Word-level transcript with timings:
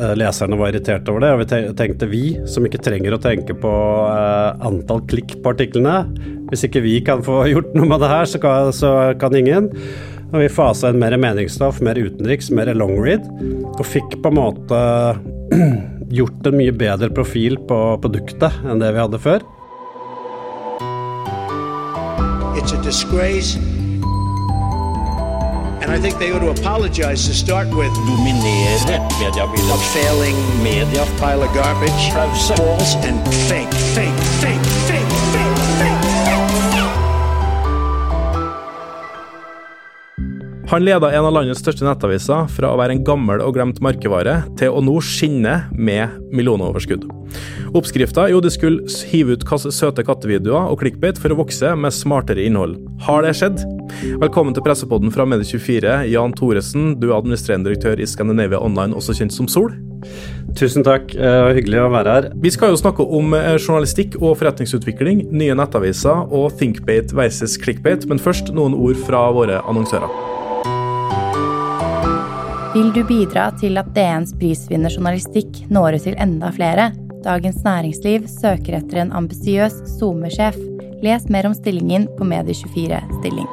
eh, 0.00 0.14
leserne 0.18 0.58
var 0.58 0.72
irritert 0.72 1.08
over 1.12 1.24
det. 1.24 1.32
Og 1.34 1.42
vi 1.42 1.74
tenkte 1.78 2.08
vi, 2.10 2.24
som 2.48 2.66
ikke 2.66 2.82
trenger 2.82 3.16
å 3.16 3.20
tenke 3.22 3.56
på 3.56 3.72
uh, 4.08 4.56
antall 4.66 5.02
klikk 5.10 5.36
på 5.42 5.52
artiklene 5.52 6.02
Hvis 6.50 6.66
ikke 6.66 6.82
vi 6.84 6.96
kan 7.06 7.24
få 7.26 7.42
gjort 7.52 7.76
noe 7.76 7.90
med 7.90 8.02
det 8.02 8.10
her, 8.12 8.26
så 8.30 8.40
kan, 8.42 8.72
så 8.74 8.94
kan 9.20 9.36
ingen. 9.36 9.70
Og 10.30 10.44
vi 10.44 10.50
fasa 10.52 10.92
inn 10.92 11.00
mer 11.02 11.16
meningsstoff, 11.18 11.80
mer 11.84 11.98
utenriks, 11.98 12.52
mer 12.54 12.70
long 12.74 12.96
read. 13.02 13.26
Og 13.76 13.84
fikk 13.86 14.20
på 14.22 14.32
en 14.32 14.38
måte 14.38 14.82
gjort 16.20 16.46
en 16.50 16.58
mye 16.58 16.74
bedre 16.74 17.10
profil 17.14 17.58
på 17.70 17.80
produktet 18.02 18.62
enn 18.66 18.82
det 18.82 18.94
vi 18.94 19.02
hadde 19.02 19.22
før. 19.22 19.46
It's 22.60 22.72
a 22.72 22.82
disgrace 22.82 23.56
And 25.80 25.90
I 25.90 25.98
think 25.98 26.18
they 26.18 26.30
ought 26.32 26.40
to 26.40 26.50
apologize 26.50 27.26
to 27.26 27.34
start 27.34 27.68
with. 27.68 27.92
Dominere 28.06 28.78
mediebildet. 29.18 29.74
A 29.74 29.78
failing 29.94 30.36
media. 30.62 31.04
Pile 31.18 31.42
of 31.42 31.52
garbage. 31.54 32.02
False 32.56 32.94
and 33.06 33.18
fake, 33.48 33.72
fake, 33.94 34.20
fake, 34.40 34.66
fake. 34.88 35.09
Han 40.70 40.84
leda 40.84 41.08
en 41.10 41.24
av 41.26 41.32
landets 41.34 41.58
største 41.64 41.82
nettaviser 41.82 42.44
fra 42.54 42.68
å 42.70 42.76
være 42.78 42.94
en 42.94 43.00
gammel 43.02 43.40
og 43.42 43.56
glemt 43.56 43.80
merkevare, 43.82 44.36
til 44.54 44.70
å 44.70 44.78
nå 44.86 45.00
skinne 45.02 45.64
med 45.74 46.14
millionoverskudd. 46.30 47.08
Oppskrifta 47.74 48.28
jo 48.30 48.38
de 48.42 48.52
skulle 48.54 49.02
hive 49.10 49.34
ut 49.34 49.46
søte 49.74 50.04
kattevideoer 50.06 50.70
og 50.70 50.78
clickbait 50.78 51.18
for 51.18 51.34
å 51.34 51.40
vokse 51.40 51.72
med 51.74 51.96
smartere 51.96 52.46
innhold. 52.46 52.78
Har 53.02 53.26
det 53.26 53.34
skjedd? 53.40 53.66
Velkommen 54.22 54.54
til 54.54 54.62
pressepodden 54.62 55.10
fra 55.10 55.26
Medie24, 55.26 56.04
Jan 56.12 56.38
Thoresen, 56.38 56.94
du 57.02 57.10
er 57.10 57.18
administrerende 57.18 57.72
direktør 57.72 57.98
i 57.98 58.06
Scandinavia 58.06 58.62
Online, 58.62 58.94
også 58.94 59.18
kjent 59.18 59.34
som 59.34 59.50
Sol. 59.50 59.74
Tusen 60.54 60.86
takk, 60.86 61.10
uh, 61.18 61.50
hyggelig 61.50 61.82
å 61.82 61.92
være 61.98 62.14
her. 62.14 62.32
Vi 62.46 62.54
skal 62.54 62.70
jo 62.70 62.78
snakke 62.78 63.02
om 63.02 63.34
uh, 63.34 63.56
journalistikk 63.58 64.20
og 64.22 64.38
forretningsutvikling, 64.38 65.26
nye 65.34 65.58
nettaviser 65.58 66.30
og 66.30 66.54
thinkbait 66.62 67.10
versus 67.10 67.58
Clickbate, 67.58 68.06
men 68.06 68.22
først 68.22 68.54
noen 68.54 68.78
ord 68.78 69.02
fra 69.02 69.26
våre 69.34 69.64
annonsører. 69.66 70.38
Vil 72.74 72.92
du 72.94 73.00
bidra 73.02 73.48
til 73.58 73.80
at 73.80 73.88
DNs 73.96 74.30
prisvinner 74.38 74.92
journalistikk 74.94 75.56
når 75.74 75.96
ut 75.98 76.04
til 76.06 76.14
enda 76.22 76.52
flere? 76.54 76.84
Dagens 77.24 77.64
Næringsliv 77.64 78.28
søker 78.30 78.76
etter 78.78 79.00
en 79.02 79.10
ambisiøs 79.18 79.80
SoMe-sjef. 79.96 80.54
Les 81.02 81.26
mer 81.34 81.48
om 81.50 81.56
stillingen 81.58 82.06
på 82.14 82.28
Medie24 82.30 83.00
stilling. 83.18 83.50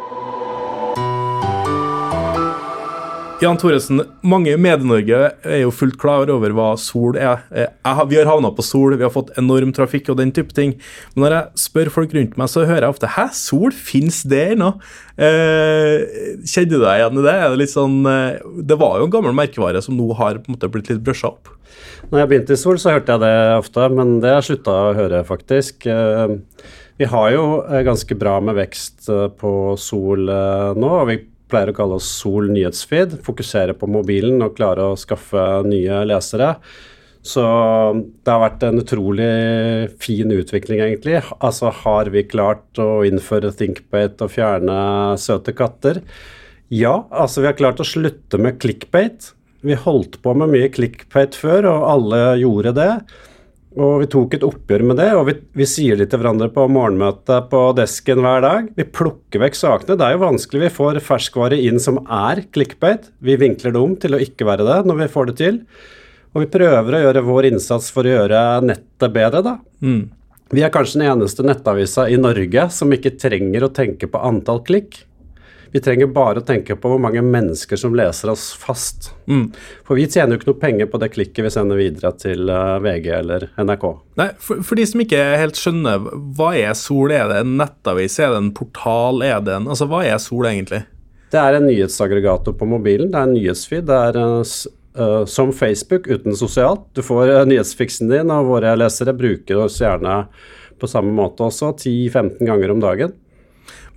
Jan 3.38 3.58
Thoresen, 3.62 4.00
mange 4.26 4.50
i 4.50 4.58
Medie-Norge 4.58 5.18
er 5.46 5.60
jo 5.62 5.74
fullt 5.76 6.00
klar 6.02 6.30
over 6.34 6.56
hva 6.58 6.72
Sol 6.82 7.20
er. 7.22 7.44
Vi 7.54 8.18
har 8.18 8.26
havna 8.26 8.50
på 8.56 8.66
Sol, 8.66 8.96
vi 8.98 9.06
har 9.06 9.14
fått 9.14 9.30
enorm 9.38 9.70
trafikk 9.78 10.10
og 10.10 10.18
den 10.18 10.32
type 10.34 10.56
ting. 10.58 10.74
Men 11.14 11.28
når 11.28 11.36
jeg 11.36 11.62
spør 11.68 11.92
folk 12.00 12.16
rundt 12.18 12.34
meg, 12.40 12.50
så 12.50 12.66
hører 12.66 12.88
jeg 12.88 12.96
ofte 12.96 13.12
'hæ, 13.14 13.28
Sol, 13.38 13.72
fins 13.72 14.24
det 14.24 14.58
ennå?' 14.58 14.80
Eh, 15.18 16.06
kjenner 16.46 16.70
du 16.70 16.80
deg 16.82 16.98
igjen 16.98 17.18
i 17.18 17.26
det? 17.26 17.34
Er 17.34 17.50
det 17.50 17.58
litt 17.58 17.74
sånn 17.74 18.06
eh, 18.06 18.38
Det 18.62 18.78
var 18.78 19.00
jo 19.00 19.06
en 19.08 19.14
gammel 19.16 19.34
merkevare 19.34 19.82
som 19.82 19.98
nå 19.98 20.14
har 20.14 20.38
på 20.38 20.46
en 20.52 20.54
måte 20.54 20.70
blitt 20.70 20.90
litt 20.90 21.02
brusha 21.02 21.30
opp? 21.30 21.50
Når 22.12 22.20
jeg 22.20 22.30
begynte 22.30 22.54
i 22.54 22.60
Sol, 22.62 22.78
så 22.78 22.94
hørte 22.94 23.14
jeg 23.14 23.22
det 23.22 23.58
ofte, 23.58 23.88
men 23.90 24.20
det 24.22 24.30
har 24.30 24.42
jeg 24.42 24.50
slutta 24.52 24.72
å 24.72 24.94
høre, 24.98 25.24
faktisk. 25.26 25.86
Eh, 25.86 26.38
vi 26.98 27.06
har 27.06 27.32
jo 27.34 27.64
eh, 27.66 27.82
ganske 27.86 28.18
bra 28.18 28.40
med 28.42 28.58
vekst 28.58 29.10
eh, 29.10 29.28
på 29.30 29.76
Sol 29.78 30.26
nå. 30.26 30.90
og 30.90 31.10
vi 31.10 31.20
pleier 31.52 31.72
å 31.72 31.78
kalle 31.78 31.98
oss 32.00 32.10
Sol 32.20 32.52
nyhetsfeed. 32.54 33.18
Fokusere 33.26 33.76
på 33.78 33.90
mobilen 33.92 34.44
og 34.46 34.56
klare 34.60 34.92
å 34.92 35.00
skaffe 35.00 35.44
nye 35.68 36.04
lesere. 36.10 36.56
Så 37.28 37.44
det 38.24 38.32
har 38.32 38.44
vært 38.44 38.64
en 38.64 38.80
utrolig 38.80 39.32
fin 40.00 40.32
utvikling, 40.32 40.80
egentlig. 40.86 41.20
Altså, 41.44 41.72
har 41.84 42.12
vi 42.14 42.24
klart 42.28 42.80
å 42.80 43.02
innføre 43.08 43.52
thinkbate 43.58 44.24
og 44.24 44.32
fjerne 44.32 44.78
søte 45.20 45.56
katter? 45.58 46.00
Ja, 46.72 47.02
altså 47.12 47.44
vi 47.44 47.50
har 47.50 47.58
klart 47.60 47.82
å 47.84 47.88
slutte 47.88 48.40
med 48.40 48.62
clickbate. 48.64 49.34
Vi 49.66 49.76
holdt 49.76 50.20
på 50.24 50.36
med 50.38 50.54
mye 50.54 50.70
clickbate 50.72 51.40
før, 51.40 51.68
og 51.72 51.88
alle 51.92 52.22
gjorde 52.44 52.76
det. 52.78 52.92
Og 53.78 54.02
vi 54.02 54.08
tok 54.10 54.34
et 54.34 54.46
oppgjør 54.46 54.84
med 54.90 54.98
det, 54.98 55.12
og 55.14 55.28
vi, 55.28 55.36
vi 55.60 55.68
sier 55.70 56.00
det 56.00 56.08
til 56.10 56.22
hverandre 56.22 56.50
på 56.54 56.64
morgenmøtet 56.72 57.50
på 57.52 57.60
desken 57.78 58.24
hver 58.26 58.42
dag. 58.42 58.72
Vi 58.78 58.88
plukker 58.90 59.44
vekk 59.44 59.60
sakene. 59.60 59.98
Det 60.00 60.08
er 60.08 60.16
jo 60.16 60.24
vanskelig. 60.24 60.64
Vi 60.66 60.74
får 60.80 61.00
ferskvare 61.06 61.60
inn 61.62 61.78
som 61.82 62.00
er 62.04 62.42
clickbait. 62.56 63.12
Vi 63.22 63.38
vinkler 63.38 63.76
det 63.76 63.84
om 63.84 63.94
til 64.02 64.18
å 64.18 64.22
ikke 64.24 64.48
være 64.50 64.66
det 64.66 64.80
når 64.90 65.04
vi 65.04 65.10
får 65.14 65.30
det 65.30 65.38
til. 65.44 65.62
Og 66.34 66.44
vi 66.44 66.52
prøver 66.58 66.98
å 66.98 67.04
gjøre 67.06 67.26
vår 67.26 67.50
innsats 67.52 67.92
for 67.94 68.08
å 68.08 68.16
gjøre 68.16 68.42
nettet 68.66 69.14
bedre, 69.14 69.44
da. 69.46 69.58
Mm. 69.86 70.08
Vi 70.54 70.64
er 70.64 70.72
kanskje 70.72 71.02
den 71.02 71.10
eneste 71.12 71.44
nettavisa 71.46 72.08
i 72.10 72.18
Norge 72.20 72.70
som 72.74 72.92
ikke 72.96 73.18
trenger 73.20 73.68
å 73.68 73.74
tenke 73.74 74.10
på 74.10 74.22
antall 74.24 74.64
klikk. 74.66 75.04
Vi 75.72 75.82
trenger 75.84 76.10
bare 76.14 76.42
å 76.42 76.46
tenke 76.46 76.78
på 76.80 76.92
hvor 76.92 77.02
mange 77.02 77.22
mennesker 77.24 77.80
som 77.80 77.96
leser 77.98 78.32
oss 78.32 78.50
fast. 78.58 79.12
Mm. 79.28 79.50
For 79.88 80.00
vi 80.00 80.08
tjener 80.08 80.36
jo 80.36 80.42
ikke 80.42 80.52
noe 80.52 80.62
penger 80.62 80.90
på 80.92 81.02
det 81.02 81.12
klikket 81.16 81.46
vi 81.46 81.54
sender 81.54 81.80
videre 81.80 82.14
til 82.20 82.50
eh, 82.52 82.78
VG 82.84 83.10
eller 83.20 83.48
NRK. 83.60 83.88
Nei, 84.22 84.30
for, 84.40 84.64
for, 84.66 84.80
de 84.80 84.88
som 84.90 85.04
ikke 85.04 85.24
helt 85.42 85.60
skjønner, 85.60 86.08
hva 86.38 86.54
er 86.58 86.76
Sol? 86.80 87.14
Er 87.16 87.32
det 87.32 87.42
en 87.44 87.58
nettavis? 87.60 88.20
Er 88.24 88.34
det 88.34 88.42
en 88.44 88.54
portal? 88.58 89.24
Er 89.26 89.44
det 89.44 89.58
en 89.58 89.68
Altså, 89.68 89.90
hva 89.92 90.04
er 90.08 90.18
Sol 90.24 90.48
egentlig? 90.50 90.86
Det 91.32 91.40
er 91.42 91.58
en 91.58 91.68
nyhetsaggregator 91.68 92.56
på 92.56 92.68
mobilen. 92.70 93.12
Det 93.12 93.20
er 93.20 93.28
en 93.28 93.36
nyhetsfeed. 93.36 93.88
Det 93.90 93.98
er 94.12 94.20
uh, 94.24 95.26
som 95.28 95.52
Facebook 95.52 96.08
uten 96.08 96.38
sosialt. 96.40 96.86
Du 96.96 97.04
får 97.04 97.34
uh, 97.34 97.42
nyhetsfiksen 97.50 98.08
din, 98.14 98.32
og 98.32 98.48
våre 98.54 98.78
lesere 98.80 99.16
bruker 99.18 99.66
oss 99.66 99.82
gjerne 99.84 100.22
på 100.80 100.88
samme 100.90 101.12
måte 101.18 101.44
også, 101.48 101.74
10-15 101.82 102.48
ganger 102.48 102.72
om 102.72 102.84
dagen. 102.84 103.16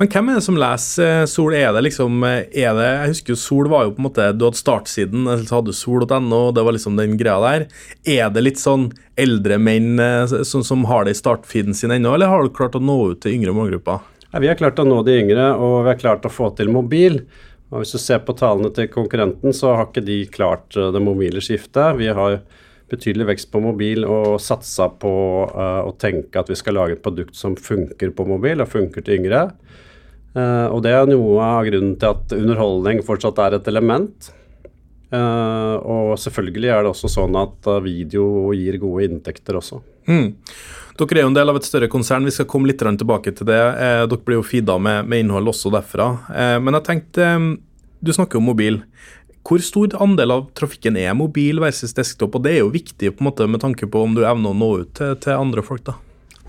Men 0.00 0.08
hvem 0.08 0.30
er 0.32 0.38
det 0.38 0.44
som 0.46 0.56
leser 0.56 1.10
eh, 1.20 1.26
Sol? 1.28 1.52
Er 1.52 1.74
det 1.76 1.82
liksom 1.84 2.22
eh, 2.24 2.46
er 2.62 2.72
det, 2.72 2.86
Jeg 2.88 3.10
husker 3.10 3.34
jo 3.34 3.40
Sol 3.42 3.68
var 3.68 3.84
jo 3.84 3.92
på 3.92 4.00
en 4.00 4.06
måte 4.06 4.28
Du 4.32 4.46
hadde 4.46 4.56
startsiden, 4.56 5.28
så 5.44 5.58
hadde 5.58 5.74
du 5.74 5.76
sol.no, 5.76 6.38
det 6.56 6.64
var 6.64 6.72
liksom 6.72 6.96
den 6.96 7.18
greia 7.20 7.36
der. 7.44 7.66
Er 8.08 8.30
det 8.32 8.46
litt 8.46 8.60
sånn 8.62 8.88
eldre 9.20 9.58
menn 9.60 10.00
sånn 10.30 10.64
som, 10.64 10.86
har 10.88 11.04
det 11.04 11.12
i 11.12 11.18
startfeeden 11.18 11.76
sin 11.76 11.92
ennå, 11.92 12.14
eller 12.16 12.32
har 12.32 12.46
du 12.46 12.54
klart 12.56 12.78
å 12.78 12.80
nå 12.80 12.96
ut 13.10 13.20
til 13.20 13.36
yngre 13.36 13.52
målgrupper? 13.52 14.06
Ja, 14.30 14.40
vi 14.40 14.48
har 14.48 14.56
klart 14.56 14.80
å 14.80 14.86
nå 14.88 15.02
de 15.04 15.18
yngre, 15.20 15.50
og 15.60 15.82
vi 15.84 15.92
har 15.92 16.00
klart 16.00 16.24
å 16.24 16.32
få 16.32 16.48
til 16.56 16.72
mobil. 16.72 17.20
Og 17.68 17.82
Hvis 17.82 17.92
du 17.92 18.00
ser 18.00 18.22
på 18.24 18.32
tallene 18.38 18.70
til 18.72 18.88
konkurrenten, 18.88 19.52
så 19.52 19.74
har 19.74 19.90
ikke 19.90 20.06
de 20.06 20.22
klart 20.32 20.72
det 20.72 21.04
mobile 21.04 21.42
skiftet. 21.44 21.98
Vi 22.00 22.08
har 22.08 22.38
betydelig 22.90 23.28
vekst 23.34 23.50
på 23.52 23.60
mobil 23.62 24.06
og 24.08 24.40
satsa 24.42 24.88
på 25.02 25.12
uh, 25.52 25.82
å 25.84 25.92
tenke 26.00 26.40
at 26.40 26.48
vi 26.50 26.56
skal 26.58 26.78
lage 26.80 26.96
et 26.96 27.04
produkt 27.04 27.36
som 27.38 27.52
funker 27.58 28.14
på 28.16 28.26
mobil 28.26 28.64
og 28.64 28.72
funker 28.72 29.04
til 29.04 29.20
yngre. 29.20 29.44
Uh, 30.36 30.68
og 30.70 30.82
det 30.84 30.92
er 30.94 31.08
noe 31.10 31.38
av 31.42 31.64
grunnen 31.66 31.96
til 31.98 32.12
at 32.14 32.36
underholdning 32.36 33.00
fortsatt 33.06 33.40
er 33.42 33.58
et 33.58 33.70
element. 33.72 34.30
Uh, 35.10 35.76
og 35.82 36.12
selvfølgelig 36.22 36.70
er 36.70 36.84
det 36.84 36.92
også 36.92 37.10
sånn 37.10 37.34
at 37.40 37.66
uh, 37.66 37.80
video 37.82 38.52
gir 38.54 38.78
gode 38.82 39.08
inntekter 39.08 39.58
også. 39.58 39.80
Mm. 40.06 40.28
Dere 41.00 41.22
er 41.22 41.24
jo 41.24 41.30
en 41.30 41.36
del 41.36 41.48
av 41.48 41.56
et 41.56 41.64
større 41.64 41.88
konsern, 41.88 42.26
vi 42.28 42.34
skal 42.34 42.48
komme 42.50 42.68
litt 42.68 42.82
tilbake 42.82 43.32
til 43.32 43.48
det. 43.48 43.56
Eh, 43.56 44.02
dere 44.10 44.24
blir 44.26 44.40
jo 44.40 44.44
feeda 44.44 44.76
med, 44.76 45.08
med, 45.08 45.24
innhold 45.24 45.48
også 45.48 45.72
derfra. 45.72 46.10
Eh, 46.28 46.58
men 46.60 46.76
jeg 46.76 46.86
tenkte, 46.88 47.30
du 48.04 48.12
snakker 48.12 48.40
om 48.40 48.50
mobil. 48.50 48.82
Hvor 49.46 49.64
stor 49.64 49.96
andel 50.02 50.34
av 50.34 50.44
trafikken 50.58 50.98
er 51.00 51.16
mobil 51.16 51.62
versus 51.62 51.96
desktop? 51.96 52.36
Og 52.36 52.44
det 52.44 52.52
er 52.52 52.60
jo 52.60 52.74
viktig 52.74 53.14
på 53.14 53.24
en 53.24 53.30
måte 53.30 53.48
med 53.48 53.64
tanke 53.64 53.88
på 53.88 54.04
om 54.04 54.12
du 54.16 54.26
evner 54.26 54.52
å 54.52 54.58
nå 54.60 54.70
ut 54.82 54.92
til, 54.98 55.16
til 55.24 55.40
andre 55.40 55.64
folk, 55.64 55.86
da. 55.88 55.96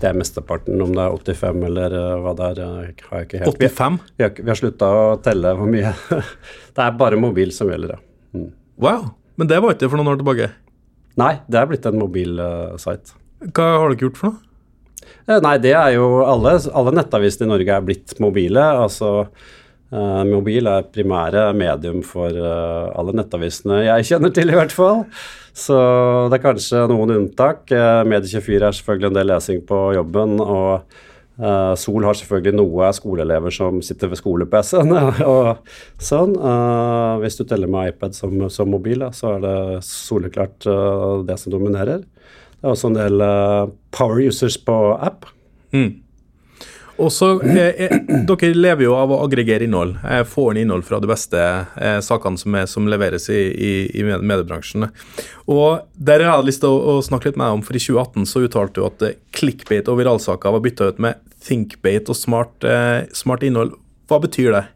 Det 0.00 0.08
er 0.08 0.18
mesteparten. 0.18 0.80
Om 0.82 0.94
det 0.96 1.04
er 1.04 1.16
85 1.34 1.66
eller 1.68 1.96
uh, 1.96 2.20
hva 2.24 2.34
det 2.38 2.48
er, 2.48 2.60
uh, 2.62 3.08
har 3.10 3.22
jeg 3.22 3.28
ikke 3.28 3.42
helt 3.42 3.58
85? 3.60 3.98
Vi, 4.16 4.26
har, 4.26 4.34
vi 4.38 4.50
har 4.50 4.58
slutta 4.58 4.90
å 4.92 5.02
telle 5.24 5.54
hvor 5.58 5.70
mye. 5.70 5.92
det 6.76 6.86
er 6.86 6.96
bare 7.00 7.20
mobil 7.20 7.52
som 7.54 7.70
gjelder, 7.70 7.96
ja. 7.96 8.02
Mm. 8.32 8.48
Wow. 8.82 9.10
Men 9.40 9.50
det 9.50 9.60
var 9.62 9.76
ikke 9.76 9.90
for 9.92 10.00
noen 10.00 10.14
år 10.14 10.22
tilbake? 10.22 10.48
Nei, 11.20 11.34
det 11.50 11.60
er 11.60 11.68
blitt 11.68 11.86
en 11.88 12.00
mobilsite. 12.00 13.16
Uh, 13.42 13.50
Hva 13.52 13.68
har 13.76 13.92
dere 13.92 14.06
gjort 14.06 14.20
for 14.20 14.32
noe? 14.32 14.48
Nei, 15.42 15.56
det 15.62 15.72
er 15.76 15.94
jo 15.94 16.22
alle, 16.26 16.56
alle 16.74 16.92
nettavisene 16.94 17.46
i 17.46 17.50
Norge 17.52 17.74
er 17.74 17.84
blitt 17.86 18.14
mobile. 18.22 18.62
Altså 18.84 19.28
mobil 19.92 20.68
er 20.70 20.88
primære 20.88 21.50
medium 21.52 22.00
for 22.06 22.32
uh, 22.32 22.88
alle 22.96 23.12
nettavisene 23.18 23.82
jeg 23.84 24.06
kjenner 24.12 24.32
til, 24.32 24.52
i 24.52 24.56
hvert 24.56 24.72
fall. 24.72 25.04
Så 25.52 25.76
det 26.32 26.38
er 26.38 26.44
kanskje 26.46 26.84
noen 26.88 27.12
unntak. 27.18 27.66
Uh, 27.68 28.00
Medie24 28.08 28.58
er 28.60 28.76
selvfølgelig 28.78 29.10
en 29.10 29.18
del 29.18 29.28
lesing 29.32 29.64
på 29.68 29.80
jobben. 29.98 30.38
Og 30.40 31.00
Sol 31.80 32.04
har 32.04 32.14
selvfølgelig 32.14 32.58
noe 32.58 32.90
skoleelever 32.94 33.50
som 33.56 33.78
sitter 33.82 34.10
ved 34.12 34.20
skole-PC-en 34.20 34.92
og 35.32 35.70
sånn. 35.96 36.36
hvis 37.22 37.38
du 37.40 37.42
teller 37.48 37.70
med 37.72 37.94
iPad 37.94 38.14
som, 38.14 38.36
som 38.52 38.68
mobil, 38.70 39.02
så 39.16 39.32
er 39.38 39.40
det 39.42 39.56
soleklart 39.88 40.68
det 41.26 41.38
som 41.40 41.54
dominerer. 41.56 42.04
Det 42.04 42.68
er 42.68 42.76
også 42.76 42.92
en 42.92 43.00
del 43.00 43.24
power 43.96 44.20
users 44.28 44.60
på 44.60 44.76
app. 45.00 45.24
Mm. 45.72 46.04
Og 47.02 47.10
så, 47.10 47.28
eh, 47.42 47.84
eh, 47.86 47.96
Dere 48.28 48.52
lever 48.54 48.86
jo 48.86 48.94
av 48.94 49.10
å 49.10 49.18
aggregere 49.24 49.66
innhold. 49.66 49.96
Eh, 50.06 50.22
få 50.28 50.50
inn 50.52 50.62
innhold 50.62 50.84
fra 50.86 51.00
de 51.02 51.10
beste 51.10 51.40
eh, 51.40 51.98
sakene 52.04 52.38
som, 52.38 52.54
er, 52.54 52.68
som 52.70 52.86
leveres 52.88 53.28
i, 53.32 53.40
i, 53.50 53.72
i 53.98 54.04
mediebransjen. 54.06 54.86
Og 55.50 55.82
Der 55.94 56.22
har 56.22 56.38
jeg 56.38 56.52
lyst 56.52 56.62
til 56.62 56.70
å, 56.70 56.98
å, 56.98 57.02
snakke 57.02 57.30
litt 57.30 57.40
med 57.40 57.48
deg 57.48 57.58
om, 57.58 57.64
for 57.66 57.78
i 57.78 57.82
2018 57.82 58.28
så 58.30 58.44
uttalte 58.46 58.78
du 58.78 58.86
at 58.86 59.22
clickbait 59.34 59.90
og 59.90 59.98
viralsaker 59.98 60.54
var 60.54 60.62
bytta 60.64 60.92
ut 60.92 61.02
med 61.02 61.22
thinkbait 61.42 62.10
og 62.12 62.18
smart, 62.18 62.54
eh, 62.62 63.08
smart 63.16 63.42
innhold. 63.46 63.74
Hva 64.10 64.20
betyr 64.22 64.54
det? 64.54 64.66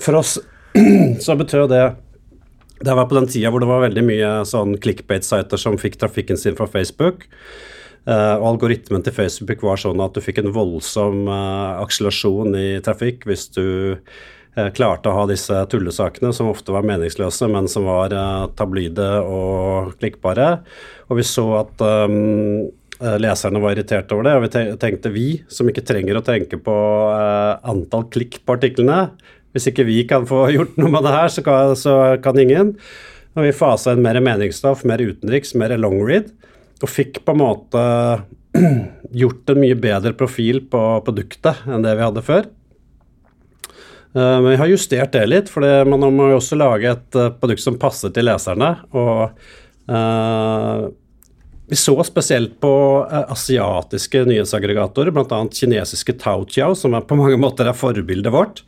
For 0.00 0.16
oss 0.18 0.38
så 1.24 1.36
betyr 1.38 1.68
det 1.70 1.84
det 2.80 2.94
var 2.96 3.10
på 3.10 3.14
den 3.18 3.26
tida 3.28 3.50
hvor 3.52 3.60
det 3.60 3.68
var 3.68 3.82
veldig 3.82 4.02
mye 4.08 4.28
sånn 4.48 4.78
clickbait-sider 4.80 5.60
som 5.60 5.76
fikk 5.76 5.98
trafikken 6.00 6.38
sin 6.40 6.56
fra 6.56 6.64
Facebook. 6.70 7.26
Uh, 8.08 8.40
og 8.40 8.54
algoritmen 8.54 9.02
til 9.04 9.12
Facebook 9.12 9.60
var 9.64 9.80
sånn 9.80 10.00
at 10.00 10.14
du 10.16 10.22
fikk 10.24 10.40
en 10.40 10.54
voldsom 10.54 11.26
uh, 11.28 11.76
akselerasjon 11.82 12.56
i 12.56 12.68
trafikk 12.84 13.26
hvis 13.28 13.50
du 13.52 13.66
uh, 13.92 14.68
klarte 14.72 15.10
å 15.10 15.18
ha 15.18 15.26
disse 15.28 15.58
tullesakene 15.70 16.32
som 16.32 16.48
ofte 16.48 16.72
var 16.72 16.86
meningsløse, 16.88 17.50
men 17.52 17.68
som 17.68 17.84
var 17.90 18.14
tabloide 18.56 19.10
og 19.20 19.92
klikkbare. 20.00 20.48
Og 21.12 21.20
vi 21.20 21.26
så 21.28 21.44
at 21.60 21.84
um, 21.84 22.70
leserne 23.20 23.60
var 23.60 23.76
irritert 23.76 24.10
over 24.16 24.26
det, 24.26 24.34
og 24.36 24.46
vi 24.46 24.76
tenkte 24.80 25.12
vi, 25.12 25.28
som 25.52 25.68
ikke 25.68 25.84
trenger 25.88 26.18
å 26.18 26.24
tenke 26.24 26.58
på 26.60 26.74
antall 27.12 28.08
klikk 28.12 28.42
på 28.44 28.58
artiklene, 28.58 29.06
hvis 29.54 29.70
ikke 29.70 29.86
vi 29.88 30.02
kan 30.08 30.26
få 30.28 30.46
gjort 30.56 30.76
noe 30.80 30.92
med 30.92 31.06
det 31.06 31.14
her, 31.14 31.32
så 31.32 31.44
kan, 31.46 31.76
så 31.78 31.96
kan 32.24 32.40
ingen. 32.40 32.74
Og 33.36 33.46
vi 33.46 33.56
fasa 33.56 33.94
inn 33.94 34.04
mer 34.04 34.18
meningsstoff, 34.24 34.82
mer 34.88 35.00
utenriks, 35.00 35.54
mer 35.58 35.76
long 35.78 36.00
read, 36.02 36.32
og 36.84 36.90
fikk 36.90 37.22
på 37.26 37.34
en 37.34 37.42
måte 37.42 37.82
gjort 39.22 39.52
en 39.52 39.60
mye 39.62 39.76
bedre 39.78 40.14
profil 40.16 40.62
på 40.70 40.80
produktet 41.06 41.66
enn 41.68 41.84
det 41.84 41.96
vi 41.98 42.06
hadde 42.06 42.24
før. 42.26 42.48
Eh, 44.14 44.36
men 44.40 44.48
vi 44.52 44.60
har 44.62 44.72
justert 44.72 45.12
det 45.16 45.26
litt, 45.28 45.52
for 45.52 45.66
man 45.88 46.08
må 46.14 46.30
jo 46.32 46.40
også 46.40 46.58
lage 46.58 46.94
et 46.94 47.20
eh, 47.20 47.32
produkt 47.42 47.64
som 47.64 47.78
passer 47.80 48.14
til 48.14 48.26
leserne. 48.30 48.72
Og 48.96 49.28
uh, 49.90 50.88
vi 51.70 51.78
så 51.78 51.94
spesielt 52.02 52.56
på 52.62 52.72
asiatiske 53.06 54.24
nyhetsaggregatorer, 54.26 55.14
bl.a. 55.14 55.44
kinesiske 55.54 56.16
Taochiao, 56.18 56.74
som 56.74 56.96
er 56.98 57.06
på 57.06 57.18
mange 57.18 57.38
måter 57.38 57.70
er 57.70 57.78
forbildet 57.78 58.34
vårt. 58.34 58.64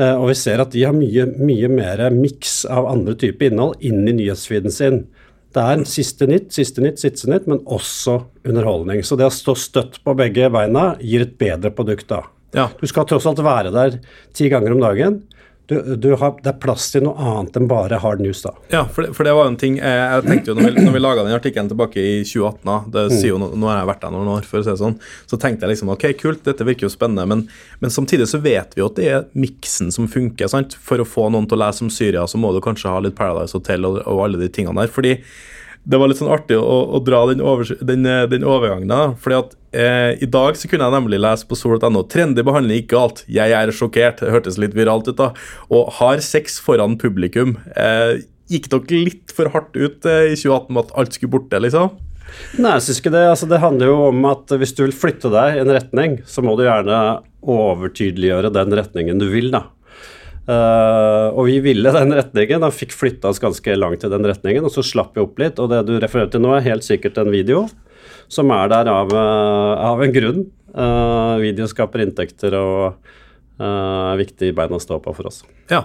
Eh, 0.00 0.14
og 0.14 0.30
vi 0.30 0.36
ser 0.38 0.62
at 0.62 0.72
de 0.72 0.86
har 0.86 0.96
mye, 0.96 1.26
mye 1.36 1.68
mer 1.72 2.06
miks 2.14 2.62
av 2.70 2.88
andre 2.88 3.16
typer 3.20 3.50
innhold 3.50 3.84
inn 3.84 4.06
i 4.08 4.16
nyhetsfeeden 4.22 4.72
sin. 4.72 5.02
Det 5.50 5.62
er 5.66 5.80
siste 5.90 6.28
nytt, 6.30 6.52
siste 6.54 6.82
nytt, 6.84 7.00
siste 7.02 7.30
nytt, 7.30 7.48
men 7.50 7.62
også 7.66 8.20
underholdning. 8.46 9.02
Så 9.02 9.18
det 9.18 9.26
å 9.26 9.34
stå 9.34 9.56
støtt 9.58 9.98
på 10.04 10.14
begge 10.18 10.46
beina 10.54 10.92
gir 11.02 11.24
et 11.24 11.34
bedre 11.40 11.72
produkt 11.74 12.06
da. 12.12 12.22
Ja. 12.54 12.68
Du 12.78 12.86
skal 12.90 13.06
tross 13.06 13.26
alt 13.30 13.42
være 13.42 13.72
der 13.74 13.98
ti 14.34 14.48
ganger 14.50 14.74
om 14.74 14.82
dagen 14.82 15.20
du, 15.70 15.96
du 15.96 16.08
har, 16.18 16.32
det 16.42 16.50
er 16.50 16.56
plass 16.58 16.88
til 16.90 17.04
noe 17.06 17.14
annet 17.14 17.54
enn 17.60 17.68
bare 17.70 18.00
hard 18.02 18.22
news, 18.24 18.40
da. 18.42 18.50
Ja, 18.72 18.80
for 18.90 19.06
det, 19.06 19.12
for 19.14 19.28
det 19.28 19.34
var 19.36 19.46
jo 19.46 19.52
en 19.52 19.58
ting 19.60 19.76
jeg, 19.78 20.00
jeg 20.00 20.24
tenkte 20.26 20.50
jo 20.50 20.56
Når 20.58 20.66
vi, 20.66 20.82
når 20.82 20.96
vi 20.96 21.02
laga 21.02 21.24
den 21.26 21.36
artikkelen 21.36 21.70
tilbake 21.70 22.02
i 22.02 22.14
2018, 22.26 22.64
da, 22.66 22.78
det 22.96 23.04
mm. 23.06 23.14
sier 23.14 23.30
jo 23.30 23.38
nå, 23.38 23.52
nå 23.54 23.70
har 23.70 23.78
jeg 23.78 23.90
vært 23.92 24.02
der 24.02 24.14
noen 24.16 24.32
år, 24.34 24.48
for 24.50 24.58
å 24.58 24.66
si 24.66 24.72
det 24.72 24.80
sånn, 24.82 24.98
så 25.30 25.38
tenkte 25.38 25.66
jeg 25.66 25.76
liksom 25.76 25.92
ok, 25.94 26.08
kult, 26.18 26.42
dette 26.48 26.66
virker 26.66 26.88
jo 26.88 26.92
spennende, 26.92 27.28
men, 27.30 27.46
men 27.84 27.94
samtidig 27.94 28.26
så 28.32 28.42
vet 28.42 28.74
vi 28.74 28.82
jo 28.82 28.90
at 28.90 28.98
det 28.98 29.08
er 29.14 29.30
miksen 29.38 29.94
som 29.94 30.10
funker. 30.10 30.50
sant? 30.50 30.74
For 30.74 30.98
å 30.98 31.06
få 31.06 31.28
noen 31.30 31.46
til 31.46 31.60
å 31.60 31.62
lese 31.62 31.86
om 31.86 31.94
Syria, 31.94 32.26
så 32.26 32.40
må 32.40 32.50
du 32.56 32.58
kanskje 32.64 32.90
ha 32.90 32.98
litt 33.04 33.18
Paradise 33.18 33.54
Hotel 33.54 33.86
og, 33.86 34.02
og 34.10 34.26
alle 34.26 34.42
de 34.42 34.50
tingene 34.50 34.82
der. 34.82 34.90
fordi 34.90 35.20
det 35.84 35.98
var 36.00 36.10
litt 36.10 36.20
sånn 36.20 36.32
artig 36.32 36.58
å, 36.60 36.76
å 36.96 37.00
dra 37.04 37.22
den, 37.30 37.40
over, 37.40 37.68
den, 37.80 38.04
eh, 38.08 38.26
den, 38.28 38.44
overgangen. 38.44 38.90
da, 38.90 39.14
fordi 39.20 39.38
at 39.38 39.54
eh, 39.72 40.10
I 40.20 40.28
dag 40.28 40.58
så 40.58 40.68
kunne 40.68 40.86
jeg 40.86 40.96
nemlig 40.96 41.20
lese 41.22 41.48
på 41.48 41.56
sol.no 41.56 42.04
trendy 42.10 42.44
behandling 42.46 42.82
ikke 42.82 43.00
alt. 43.00 43.24
Jeg 43.30 43.54
er 43.56 43.72
sjokkert. 43.74 44.20
Det 44.20 44.34
hørtes 44.34 44.60
litt 44.60 44.76
viralt 44.76 45.08
ut. 45.08 45.16
da, 45.20 45.32
Og 45.72 45.88
har 46.00 46.20
sex 46.24 46.60
foran 46.62 46.98
publikum. 47.00 47.56
Eh, 47.72 48.20
gikk 48.50 48.68
dere 48.72 49.02
litt 49.06 49.34
for 49.34 49.50
hardt 49.54 49.74
ut 49.78 50.06
eh, 50.06 50.34
i 50.34 50.36
2018 50.36 50.74
med 50.74 50.84
at 50.84 50.94
alt 51.00 51.16
skulle 51.16 51.34
borte, 51.38 51.62
liksom? 51.62 51.96
Nei, 52.60 52.76
jeg 52.76 52.86
syns 52.86 53.00
ikke 53.02 53.14
det. 53.14 53.24
Altså, 53.32 53.48
det 53.50 53.62
handler 53.64 53.90
jo 53.90 53.98
om 54.10 54.24
at 54.30 54.52
hvis 54.60 54.76
du 54.76 54.84
vil 54.84 54.94
flytte 54.94 55.32
deg 55.32 55.56
i 55.56 55.64
en 55.64 55.74
retning, 55.74 56.20
så 56.28 56.44
må 56.44 56.54
du 56.58 56.66
gjerne 56.66 57.00
overtydeliggjøre 57.40 58.52
den 58.54 58.76
retningen 58.76 59.22
du 59.22 59.30
vil, 59.32 59.48
da. 59.54 59.64
Uh, 60.50 61.30
og 61.38 61.44
vi 61.46 61.60
ville 61.62 61.92
den 61.94 62.14
retningen, 62.16 62.64
og 62.66 62.74
fikk 62.74 62.94
flytta 62.96 63.30
oss 63.30 63.42
ganske 63.42 63.76
langt 63.78 64.02
i 64.06 64.10
den 64.10 64.26
retningen. 64.26 64.66
Og 64.66 64.74
så 64.74 64.82
slapp 64.86 65.14
vi 65.14 65.22
opp 65.22 65.38
litt, 65.38 65.60
og 65.62 65.70
det 65.70 65.84
du 65.86 65.94
refererer 66.02 66.32
til 66.32 66.42
nå, 66.42 66.54
er 66.56 66.66
helt 66.66 66.86
sikkert 66.86 67.20
en 67.22 67.30
video 67.30 67.68
som 68.30 68.50
er 68.54 68.70
der 68.70 68.90
av, 68.90 69.12
uh, 69.14 69.74
av 69.90 70.02
en 70.02 70.14
grunn. 70.14 70.44
Uh, 70.70 71.36
video 71.42 71.66
skaper 71.70 72.04
inntekter 72.04 72.54
og 72.58 73.10
er 73.60 74.20
viktig 74.20 74.52
bein 74.56 74.72
å 74.72 74.80
stå 74.82 75.00
på 75.04 75.14
for 75.16 75.30
oss. 75.30 75.42
Ja, 75.70 75.84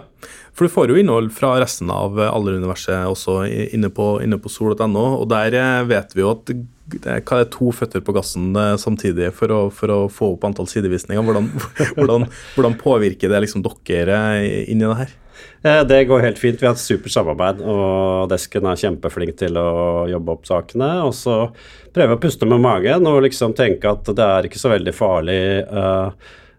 for 0.56 0.66
du 0.66 0.74
får 0.74 0.94
jo 0.94 1.00
innhold 1.02 1.34
fra 1.36 1.56
resten 1.62 1.92
av 1.94 2.18
Alleruniverset 2.24 3.10
også 3.10 3.42
inne 3.46 3.92
på, 3.94 4.16
inne 4.24 4.40
på 4.42 4.52
sol.no, 4.52 5.06
og 5.20 5.28
der 5.34 5.58
vet 5.90 6.16
vi 6.16 6.24
jo 6.24 6.32
at 6.34 6.56
det 6.86 7.18
er 7.18 7.46
to 7.50 7.72
føtter 7.74 8.04
på 8.06 8.14
gassen 8.16 8.54
eh, 8.60 8.76
samtidig 8.78 9.32
for 9.36 9.52
å, 9.54 9.60
for 9.74 9.92
å 9.92 10.00
få 10.12 10.36
opp 10.36 10.46
antall 10.46 10.70
sidevisninger. 10.70 11.24
Hvordan, 11.26 11.50
hvordan, 11.98 12.28
hvordan 12.56 12.80
påvirker 12.82 13.32
det 13.32 13.46
liksom 13.46 13.66
dere 13.66 14.20
inn 14.70 14.84
i 14.84 14.86
det 14.86 15.00
her? 15.00 15.16
Eh, 15.66 15.82
det 15.90 16.04
går 16.06 16.24
helt 16.28 16.40
fint. 16.40 16.62
Vi 16.62 16.68
har 16.68 16.76
et 16.78 16.82
supert 16.82 17.14
samarbeid, 17.14 17.62
og 17.66 18.30
desken 18.32 18.70
er 18.70 18.80
kjempeflink 18.80 19.36
til 19.40 19.58
å 19.60 20.06
jobbe 20.12 20.38
opp 20.38 20.48
sakene. 20.50 20.92
Og 21.08 21.14
så 21.18 21.40
prøve 21.96 22.18
å 22.18 22.22
puste 22.22 22.48
med 22.50 22.64
magen 22.64 23.08
og 23.10 23.24
liksom 23.26 23.56
tenke 23.58 23.92
at 23.92 24.14
det 24.14 24.32
er 24.38 24.50
ikke 24.50 24.62
så 24.62 24.74
veldig 24.76 24.94
farlig 24.96 25.40
uh, 25.72 26.12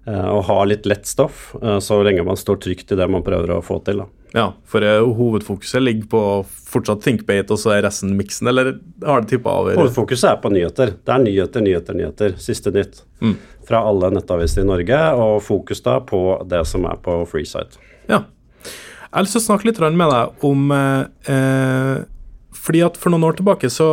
uh, 0.08 0.29
å 0.35 0.41
ha 0.49 0.58
litt 0.69 0.87
lett 0.88 1.06
stoff, 1.08 1.50
uh, 1.62 1.79
så 1.82 2.00
lenge 2.06 2.25
man 2.26 2.38
står 2.38 2.61
trygt 2.64 2.93
i 2.93 2.99
det 2.99 3.08
man 3.11 3.25
prøver 3.26 3.56
å 3.56 3.62
få 3.64 3.81
til. 3.87 4.05
da. 4.05 4.08
Ja, 4.37 4.47
for 4.69 4.85
hovedfokuset 5.17 5.81
ligger 5.81 6.08
på 6.12 6.23
fortsatt 6.69 7.05
ThinkBate, 7.06 7.55
og 7.55 7.61
så 7.62 7.73
er 7.73 7.85
resten 7.87 8.17
miksen, 8.19 8.50
eller 8.50 8.75
har 9.06 9.23
det 9.23 9.31
tippa 9.32 9.55
over? 9.62 9.79
Hovedfokuset 9.79 10.29
er 10.32 10.41
på 10.43 10.50
nyheter. 10.53 10.93
Det 11.06 11.14
er 11.14 11.23
nyheter, 11.23 11.64
nyheter, 11.64 11.97
nyheter. 11.97 12.35
Siste 12.43 12.73
nytt. 12.75 13.00
Mm. 13.25 13.37
Fra 13.69 13.81
alle 13.88 14.11
nettaviser 14.12 14.67
i 14.67 14.69
Norge, 14.69 14.99
og 15.17 15.38
fokus 15.47 15.81
da 15.87 16.00
på 16.05 16.20
det 16.50 16.64
som 16.69 16.85
er 16.91 16.99
på 17.03 17.20
FreeSite. 17.31 17.81
Ja. 18.11 18.26
Jeg 19.06 19.14
har 19.14 19.25
lyst 19.25 19.38
til 19.38 19.44
å 19.44 19.47
snakke 19.47 19.70
litt 19.70 19.81
med 19.81 20.11
deg 20.12 20.44
om 20.44 20.73
eh, 20.75 21.99
Fordi 22.53 22.82
at 22.85 22.99
for 23.00 23.14
noen 23.14 23.25
år 23.25 23.38
tilbake 23.38 23.70
så 23.73 23.88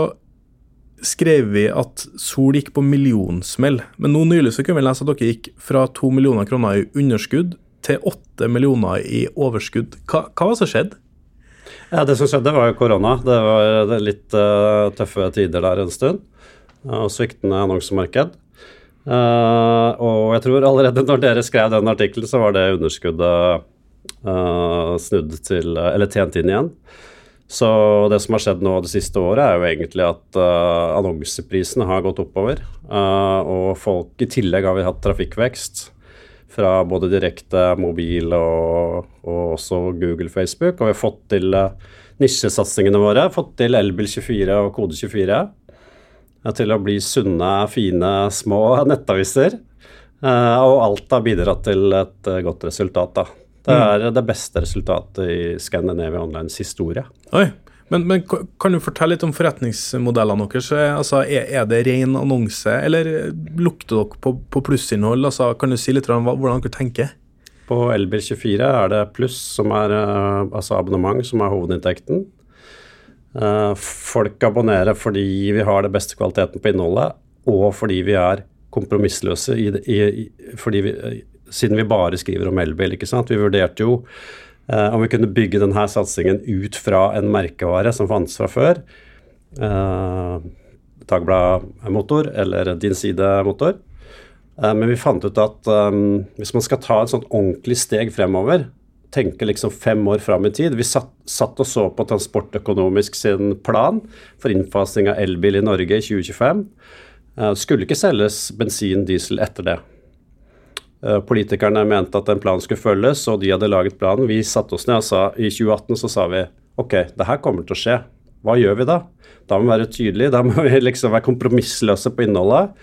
skrev 1.06 1.52
vi 1.54 1.68
at 1.72 2.06
Sol 2.20 2.58
gikk 2.58 2.74
på 2.76 2.84
millionsmell. 2.86 3.82
Men 4.02 4.16
nå 4.16 4.24
nylig 4.30 4.56
så 4.56 4.66
kunne 4.66 4.82
vi 4.82 4.88
lese 4.88 5.06
at 5.06 5.12
dere 5.12 5.32
gikk 5.34 5.52
fra 5.62 5.86
to 5.96 6.12
millioner 6.14 6.48
kroner 6.50 6.82
i 6.82 6.88
underskudd 7.00 7.58
til 7.84 8.04
åtte 8.08 8.50
millioner 8.52 9.04
i 9.04 9.26
overskudd. 9.36 9.98
Hva, 10.08 10.28
hva 10.32 10.48
var 10.48 10.56
det 10.56 10.62
som 10.64 10.72
skjedde? 10.72 11.00
Ja, 11.94 12.04
Det 12.06 12.16
som 12.18 12.30
skjedde, 12.30 12.54
var 12.56 12.72
jo 12.72 12.78
korona. 12.80 13.18
Det 13.24 13.40
var 13.48 14.00
litt 14.02 14.36
uh, 14.36 14.90
tøffe 14.98 15.30
tider 15.36 15.64
der 15.64 15.84
en 15.84 15.92
stund. 15.94 16.24
Og 16.84 17.12
sviktende 17.14 17.60
annonsemarked. 17.64 18.34
Uh, 19.04 19.92
og 20.00 20.34
jeg 20.38 20.46
tror 20.46 20.66
allerede 20.68 21.04
når 21.04 21.22
dere 21.22 21.44
skrev 21.44 21.72
den 21.74 21.92
artikkelen, 21.92 22.30
så 22.30 22.40
var 22.40 22.56
det 22.56 22.70
underskuddet 22.78 23.66
uh, 24.24 24.94
snudd 25.02 25.36
til 25.44 25.76
Eller 25.76 26.12
tjent 26.12 26.40
inn 26.40 26.52
igjen. 26.52 26.72
Så 27.52 27.68
det 28.10 28.18
som 28.24 28.34
har 28.34 28.42
skjedd 28.42 28.64
nå 28.66 28.78
det 28.82 28.90
siste 28.90 29.22
året, 29.22 29.44
er 29.44 29.60
jo 29.60 29.68
egentlig 29.68 30.06
at 30.08 30.40
uh, 30.40 30.96
annonseprisene 30.98 31.86
har 31.90 32.06
gått 32.06 32.22
oppover. 32.24 32.64
og 32.90 33.76
folk 33.78 34.22
I 34.24 34.30
tillegg 34.32 34.66
har 34.66 34.78
vi 34.78 34.86
hatt 34.88 35.04
trafikkvekst 35.04 35.84
fra 36.54 36.84
både 36.86 37.10
direkte 37.12 37.74
mobil 37.82 38.34
og, 38.38 39.10
og 39.26 39.58
også 39.58 39.80
Google, 39.98 40.30
Facebook. 40.30 40.80
Og 40.80 40.88
vi 40.88 40.94
har 40.94 41.00
fått 41.00 41.22
til 41.34 41.58
uh, 41.58 41.74
nisjesatsingene 42.22 43.02
våre. 43.02 43.28
Fått 43.34 43.56
til 43.62 43.78
Elbil24 43.80 44.58
og 44.62 44.74
Kode24 44.78 45.40
uh, 45.44 46.52
til 46.58 46.74
å 46.74 46.82
bli 46.84 47.00
sunne, 47.04 47.54
fine, 47.74 48.16
små 48.34 48.64
nettaviser. 48.92 49.60
Uh, 50.24 50.60
og 50.64 50.84
alt 50.88 51.18
har 51.18 51.26
bidratt 51.26 51.66
til 51.68 51.90
et 51.98 52.32
uh, 52.32 52.42
godt 52.46 52.70
resultat. 52.70 53.18
da. 53.22 53.43
Det 53.64 53.76
mm. 53.76 53.84
er 53.84 54.10
det 54.12 54.26
beste 54.28 54.64
resultatet 54.64 55.30
i 55.30 55.44
Scandinavia 55.62 56.22
Onlines 56.24 56.58
historie. 56.60 57.06
Oi, 57.32 57.46
men, 57.94 58.08
men, 58.10 58.24
kan 58.60 58.76
du 58.76 58.82
fortelle 58.84 59.14
litt 59.16 59.24
om 59.24 59.34
forretningsmodellene 59.36 60.48
deres? 60.52 60.72
Altså, 60.74 61.24
er, 61.24 61.48
er, 61.52 61.68
det 61.70 61.84
ren 61.88 62.18
annonse, 62.20 62.74
eller 62.74 63.10
lukter 63.60 64.00
dere 64.02 64.22
på, 64.24 64.36
på 64.52 64.64
plussinnhold? 64.68 65.28
Altså, 65.30 65.52
kan 65.60 65.72
du 65.72 65.80
si 65.80 65.96
litt 65.96 66.10
om 66.12 66.28
hvordan 66.28 66.64
dere 66.64 66.76
tenker? 66.76 67.12
På 67.70 67.86
Elbil24 67.94 68.68
er 68.68 68.90
det 68.92 69.04
pluss, 69.16 69.38
som 69.56 69.72
er 69.76 69.94
uh, 69.96 70.48
altså 70.52 70.76
abonnement, 70.80 71.24
som 71.28 71.44
er 71.44 71.54
hovedinntekten. 71.54 72.26
Uh, 73.34 73.72
folk 73.80 74.44
abonnerer 74.46 74.98
fordi 74.98 75.26
vi 75.56 75.64
har 75.66 75.86
den 75.86 75.94
beste 75.94 76.20
kvaliteten 76.20 76.62
på 76.62 76.74
innholdet, 76.74 77.16
og 77.50 77.70
fordi 77.78 78.02
vi 78.06 78.18
er 78.20 78.44
kompromissløse 78.74 79.56
i, 79.60 79.70
i, 79.86 80.00
i, 80.26 80.58
fordi 80.60 80.82
vi, 80.84 80.94
siden 81.54 81.80
vi 81.80 81.88
bare 81.88 82.20
skriver 82.20 82.50
om 82.50 82.60
elbil. 82.62 82.98
ikke 82.98 83.10
sant? 83.10 83.32
Vi 83.32 83.40
vurderte 83.40 83.86
jo 83.86 84.02
eh, 84.72 84.90
om 84.90 85.02
vi 85.04 85.12
kunne 85.12 85.32
bygge 85.32 85.62
denne 85.64 85.88
satsingen 85.90 86.42
ut 86.48 86.78
fra 86.80 87.12
en 87.18 87.32
merkevare 87.34 87.94
som 87.96 88.10
fantes 88.12 88.38
fra 88.42 88.50
før. 88.52 88.84
Eh, 89.60 90.52
Dagblad 91.10 91.66
motor 91.92 92.30
eller 92.32 92.76
Din 92.80 92.96
Side 92.96 93.36
motor. 93.44 93.76
Men 94.56 94.86
vi 94.86 94.96
fant 95.02 95.24
ut 95.26 95.40
at 95.42 95.68
um, 95.68 96.22
hvis 96.38 96.52
man 96.54 96.62
skal 96.64 96.80
ta 96.80 97.00
et 97.02 97.10
sånt 97.10 97.26
ordentlig 97.34 97.74
steg 97.82 98.12
fremover, 98.14 98.68
tenke 99.14 99.48
liksom 99.50 99.74
fem 99.74 100.02
år 100.08 100.22
fram 100.22 100.46
i 100.46 100.52
tid 100.54 100.78
Vi 100.78 100.86
satt, 100.86 101.10
satt, 101.26 101.60
og 101.60 101.68
så 101.68 101.88
på 101.94 102.06
Transportøkonomisk 102.10 103.18
sin 103.18 103.56
plan 103.66 104.02
for 104.42 104.54
innfasing 104.54 105.10
av 105.12 105.22
elbil 105.22 105.58
i 105.60 105.66
Norge 105.66 105.98
i 105.98 106.06
2025. 106.06 106.64
Det 107.34 107.58
skulle 107.58 107.88
ikke 107.88 107.98
selges 107.98 108.46
bensin, 108.58 109.08
diesel 109.10 109.42
etter 109.42 109.68
det. 109.72 109.78
Politikerne 111.28 111.82
mente 111.84 112.16
at 112.16 112.30
den 112.30 112.40
planen 112.40 112.64
skulle 112.64 112.80
følges, 112.80 113.26
og 113.28 113.42
de 113.42 113.50
hadde 113.52 113.68
laget 113.68 113.98
planen. 114.00 114.30
Vi 114.30 114.38
satte 114.48 114.78
oss 114.78 114.86
ned 114.88 115.02
og 115.02 115.08
sa 115.08 115.24
i 115.36 115.50
2018 115.52 116.00
så 116.00 116.10
sa 116.12 116.28
vi 116.32 116.46
ok, 116.80 116.94
det 117.18 117.28
her 117.28 117.42
kommer 117.44 117.66
til 117.68 117.76
å 117.76 117.82
skje. 117.82 117.98
Hva 118.44 118.56
gjør 118.60 118.78
vi 118.80 118.88
da? 118.88 119.00
Da 119.48 119.58
må 119.58 119.68
vi 119.68 119.74
være 119.74 119.90
tydelige, 119.92 120.34
da 120.34 120.44
må 120.46 120.66
vi 120.66 120.80
liksom 120.82 121.14
være 121.14 121.26
kompromissløse 121.28 122.12
på 122.16 122.26
innholdet 122.26 122.74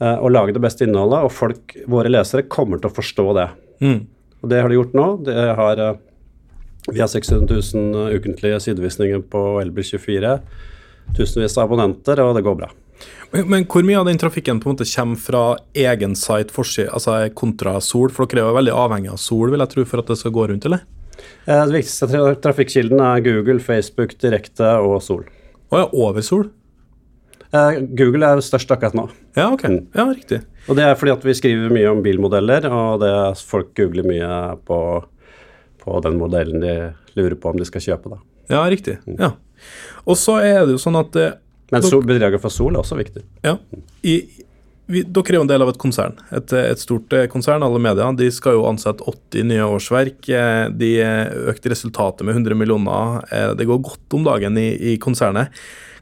eh, 0.00 0.16
og 0.16 0.32
lage 0.32 0.56
det 0.56 0.62
beste 0.64 0.84
innholdet. 0.86 1.28
Og 1.28 1.34
folk, 1.34 1.76
våre 1.88 2.12
lesere 2.12 2.48
kommer 2.48 2.80
til 2.80 2.90
å 2.90 2.96
forstå 2.96 3.26
det. 3.38 3.48
Mm. 3.84 4.00
Og 4.42 4.52
det 4.52 4.62
har 4.62 4.70
de 4.70 4.78
gjort 4.78 4.96
nå. 4.96 5.06
Har, 5.60 5.84
eh, 5.84 6.02
vi 6.88 7.04
har 7.04 7.12
600 7.12 7.60
000 7.74 8.18
ukentlige 8.18 8.60
sidevisninger 8.64 9.24
på 9.32 9.44
Elbil24. 9.62 10.38
Tusenvis 11.16 11.56
av 11.56 11.68
abonnenter, 11.68 12.20
og 12.24 12.36
det 12.36 12.44
går 12.44 12.60
bra. 12.60 12.72
Men, 13.30 13.48
men, 13.48 13.64
hvor 13.68 13.84
mye 13.84 13.98
av 14.00 14.06
den 14.08 14.20
trafikken 14.20 14.60
på 14.60 14.70
en 14.70 14.76
måte 14.76 14.88
kommer 14.88 15.20
fra 15.20 15.42
egen 15.76 16.14
site 16.16 16.54
altså 16.86 17.16
kontra 17.36 17.76
Sol? 17.84 18.12
For 18.14 18.30
dere 18.30 18.46
er 18.46 18.52
jo 18.52 18.56
veldig 18.56 18.76
avhengig 18.76 19.10
av 19.12 19.18
Sol, 19.20 19.50
vil 19.52 19.64
jeg 19.64 19.74
tro, 19.74 19.84
for 19.90 20.02
at 20.02 20.12
det 20.12 20.16
skal 20.20 20.32
gå 20.36 20.46
rundt, 20.48 20.68
eller? 20.68 20.86
Eh, 21.44 21.64
det 21.66 21.74
viktigste 21.74 22.22
trafikkilden 22.44 23.02
er 23.04 23.24
Google, 23.26 23.60
Facebook, 23.60 24.14
Direkte 24.22 24.70
og 24.80 25.02
Sol. 25.04 25.26
Å 25.68 25.82
ja, 25.82 25.90
over 25.92 26.24
Sol? 26.24 26.46
Eh, 27.52 27.82
Google 27.96 28.28
er 28.28 28.40
størst 28.44 28.72
akkurat 28.72 28.96
nå. 28.96 29.08
Ja, 29.36 29.50
ok. 29.52 29.66
Mm. 29.68 29.82
Ja, 29.96 30.06
riktig. 30.12 30.40
Og 30.68 30.76
det 30.76 30.84
er 30.84 30.96
fordi 31.00 31.14
at 31.14 31.24
vi 31.24 31.36
skriver 31.36 31.72
mye 31.72 31.90
om 31.92 32.00
bilmodeller, 32.04 32.68
og 32.72 33.02
det 33.04 33.10
er 33.12 33.44
folk 33.50 33.74
googler 33.76 34.08
mye 34.08 34.30
på, 34.68 34.80
på 35.84 36.00
den 36.04 36.16
modellen 36.20 36.64
de 36.64 36.78
lurer 37.18 37.36
på 37.40 37.52
om 37.52 37.60
de 37.60 37.68
skal 37.68 37.84
kjøpe. 37.84 38.16
da. 38.16 38.22
Ja, 38.52 38.64
riktig. 38.68 38.98
Mm. 39.04 39.20
Ja. 39.20 39.34
Og 40.08 40.16
så 40.20 40.38
er 40.40 40.62
det 40.64 40.76
jo 40.76 40.80
sånn 40.80 40.96
at 41.00 41.16
eh, 41.20 41.36
Men 41.72 41.84
sol, 41.84 42.04
bidraget 42.08 42.40
fra 42.42 42.50
Sol 42.52 42.76
er 42.76 42.82
også 42.82 42.96
viktig. 42.98 43.24
Ja. 43.44 43.56
I, 44.06 44.20
vi, 44.88 45.02
dere 45.04 45.34
er 45.34 45.36
jo 45.36 45.44
en 45.44 45.50
del 45.50 45.64
av 45.64 45.68
et 45.68 45.80
konsern, 45.80 46.14
et, 46.32 46.52
et, 46.56 46.80
stort 46.80 47.12
eh, 47.12 47.26
konsern. 47.28 47.64
Alle 47.64 47.80
medier 47.82 48.14
de 48.16 48.30
skal 48.32 48.56
jo 48.56 48.64
ansette 48.70 49.04
80 49.04 49.50
nye 49.50 49.66
årsverk. 49.68 50.30
Eh, 50.32 50.62
de 50.80 50.94
økte 51.52 51.74
resultatet 51.74 52.24
med 52.24 52.38
100 52.38 52.56
millioner. 52.56 53.20
Eh, 53.28 53.50
det 53.58 53.68
går 53.68 53.82
godt 53.84 54.16
om 54.16 54.24
dagen 54.24 54.56
i, 54.60 54.70
i 54.94 54.96
konsernet. 55.02 55.52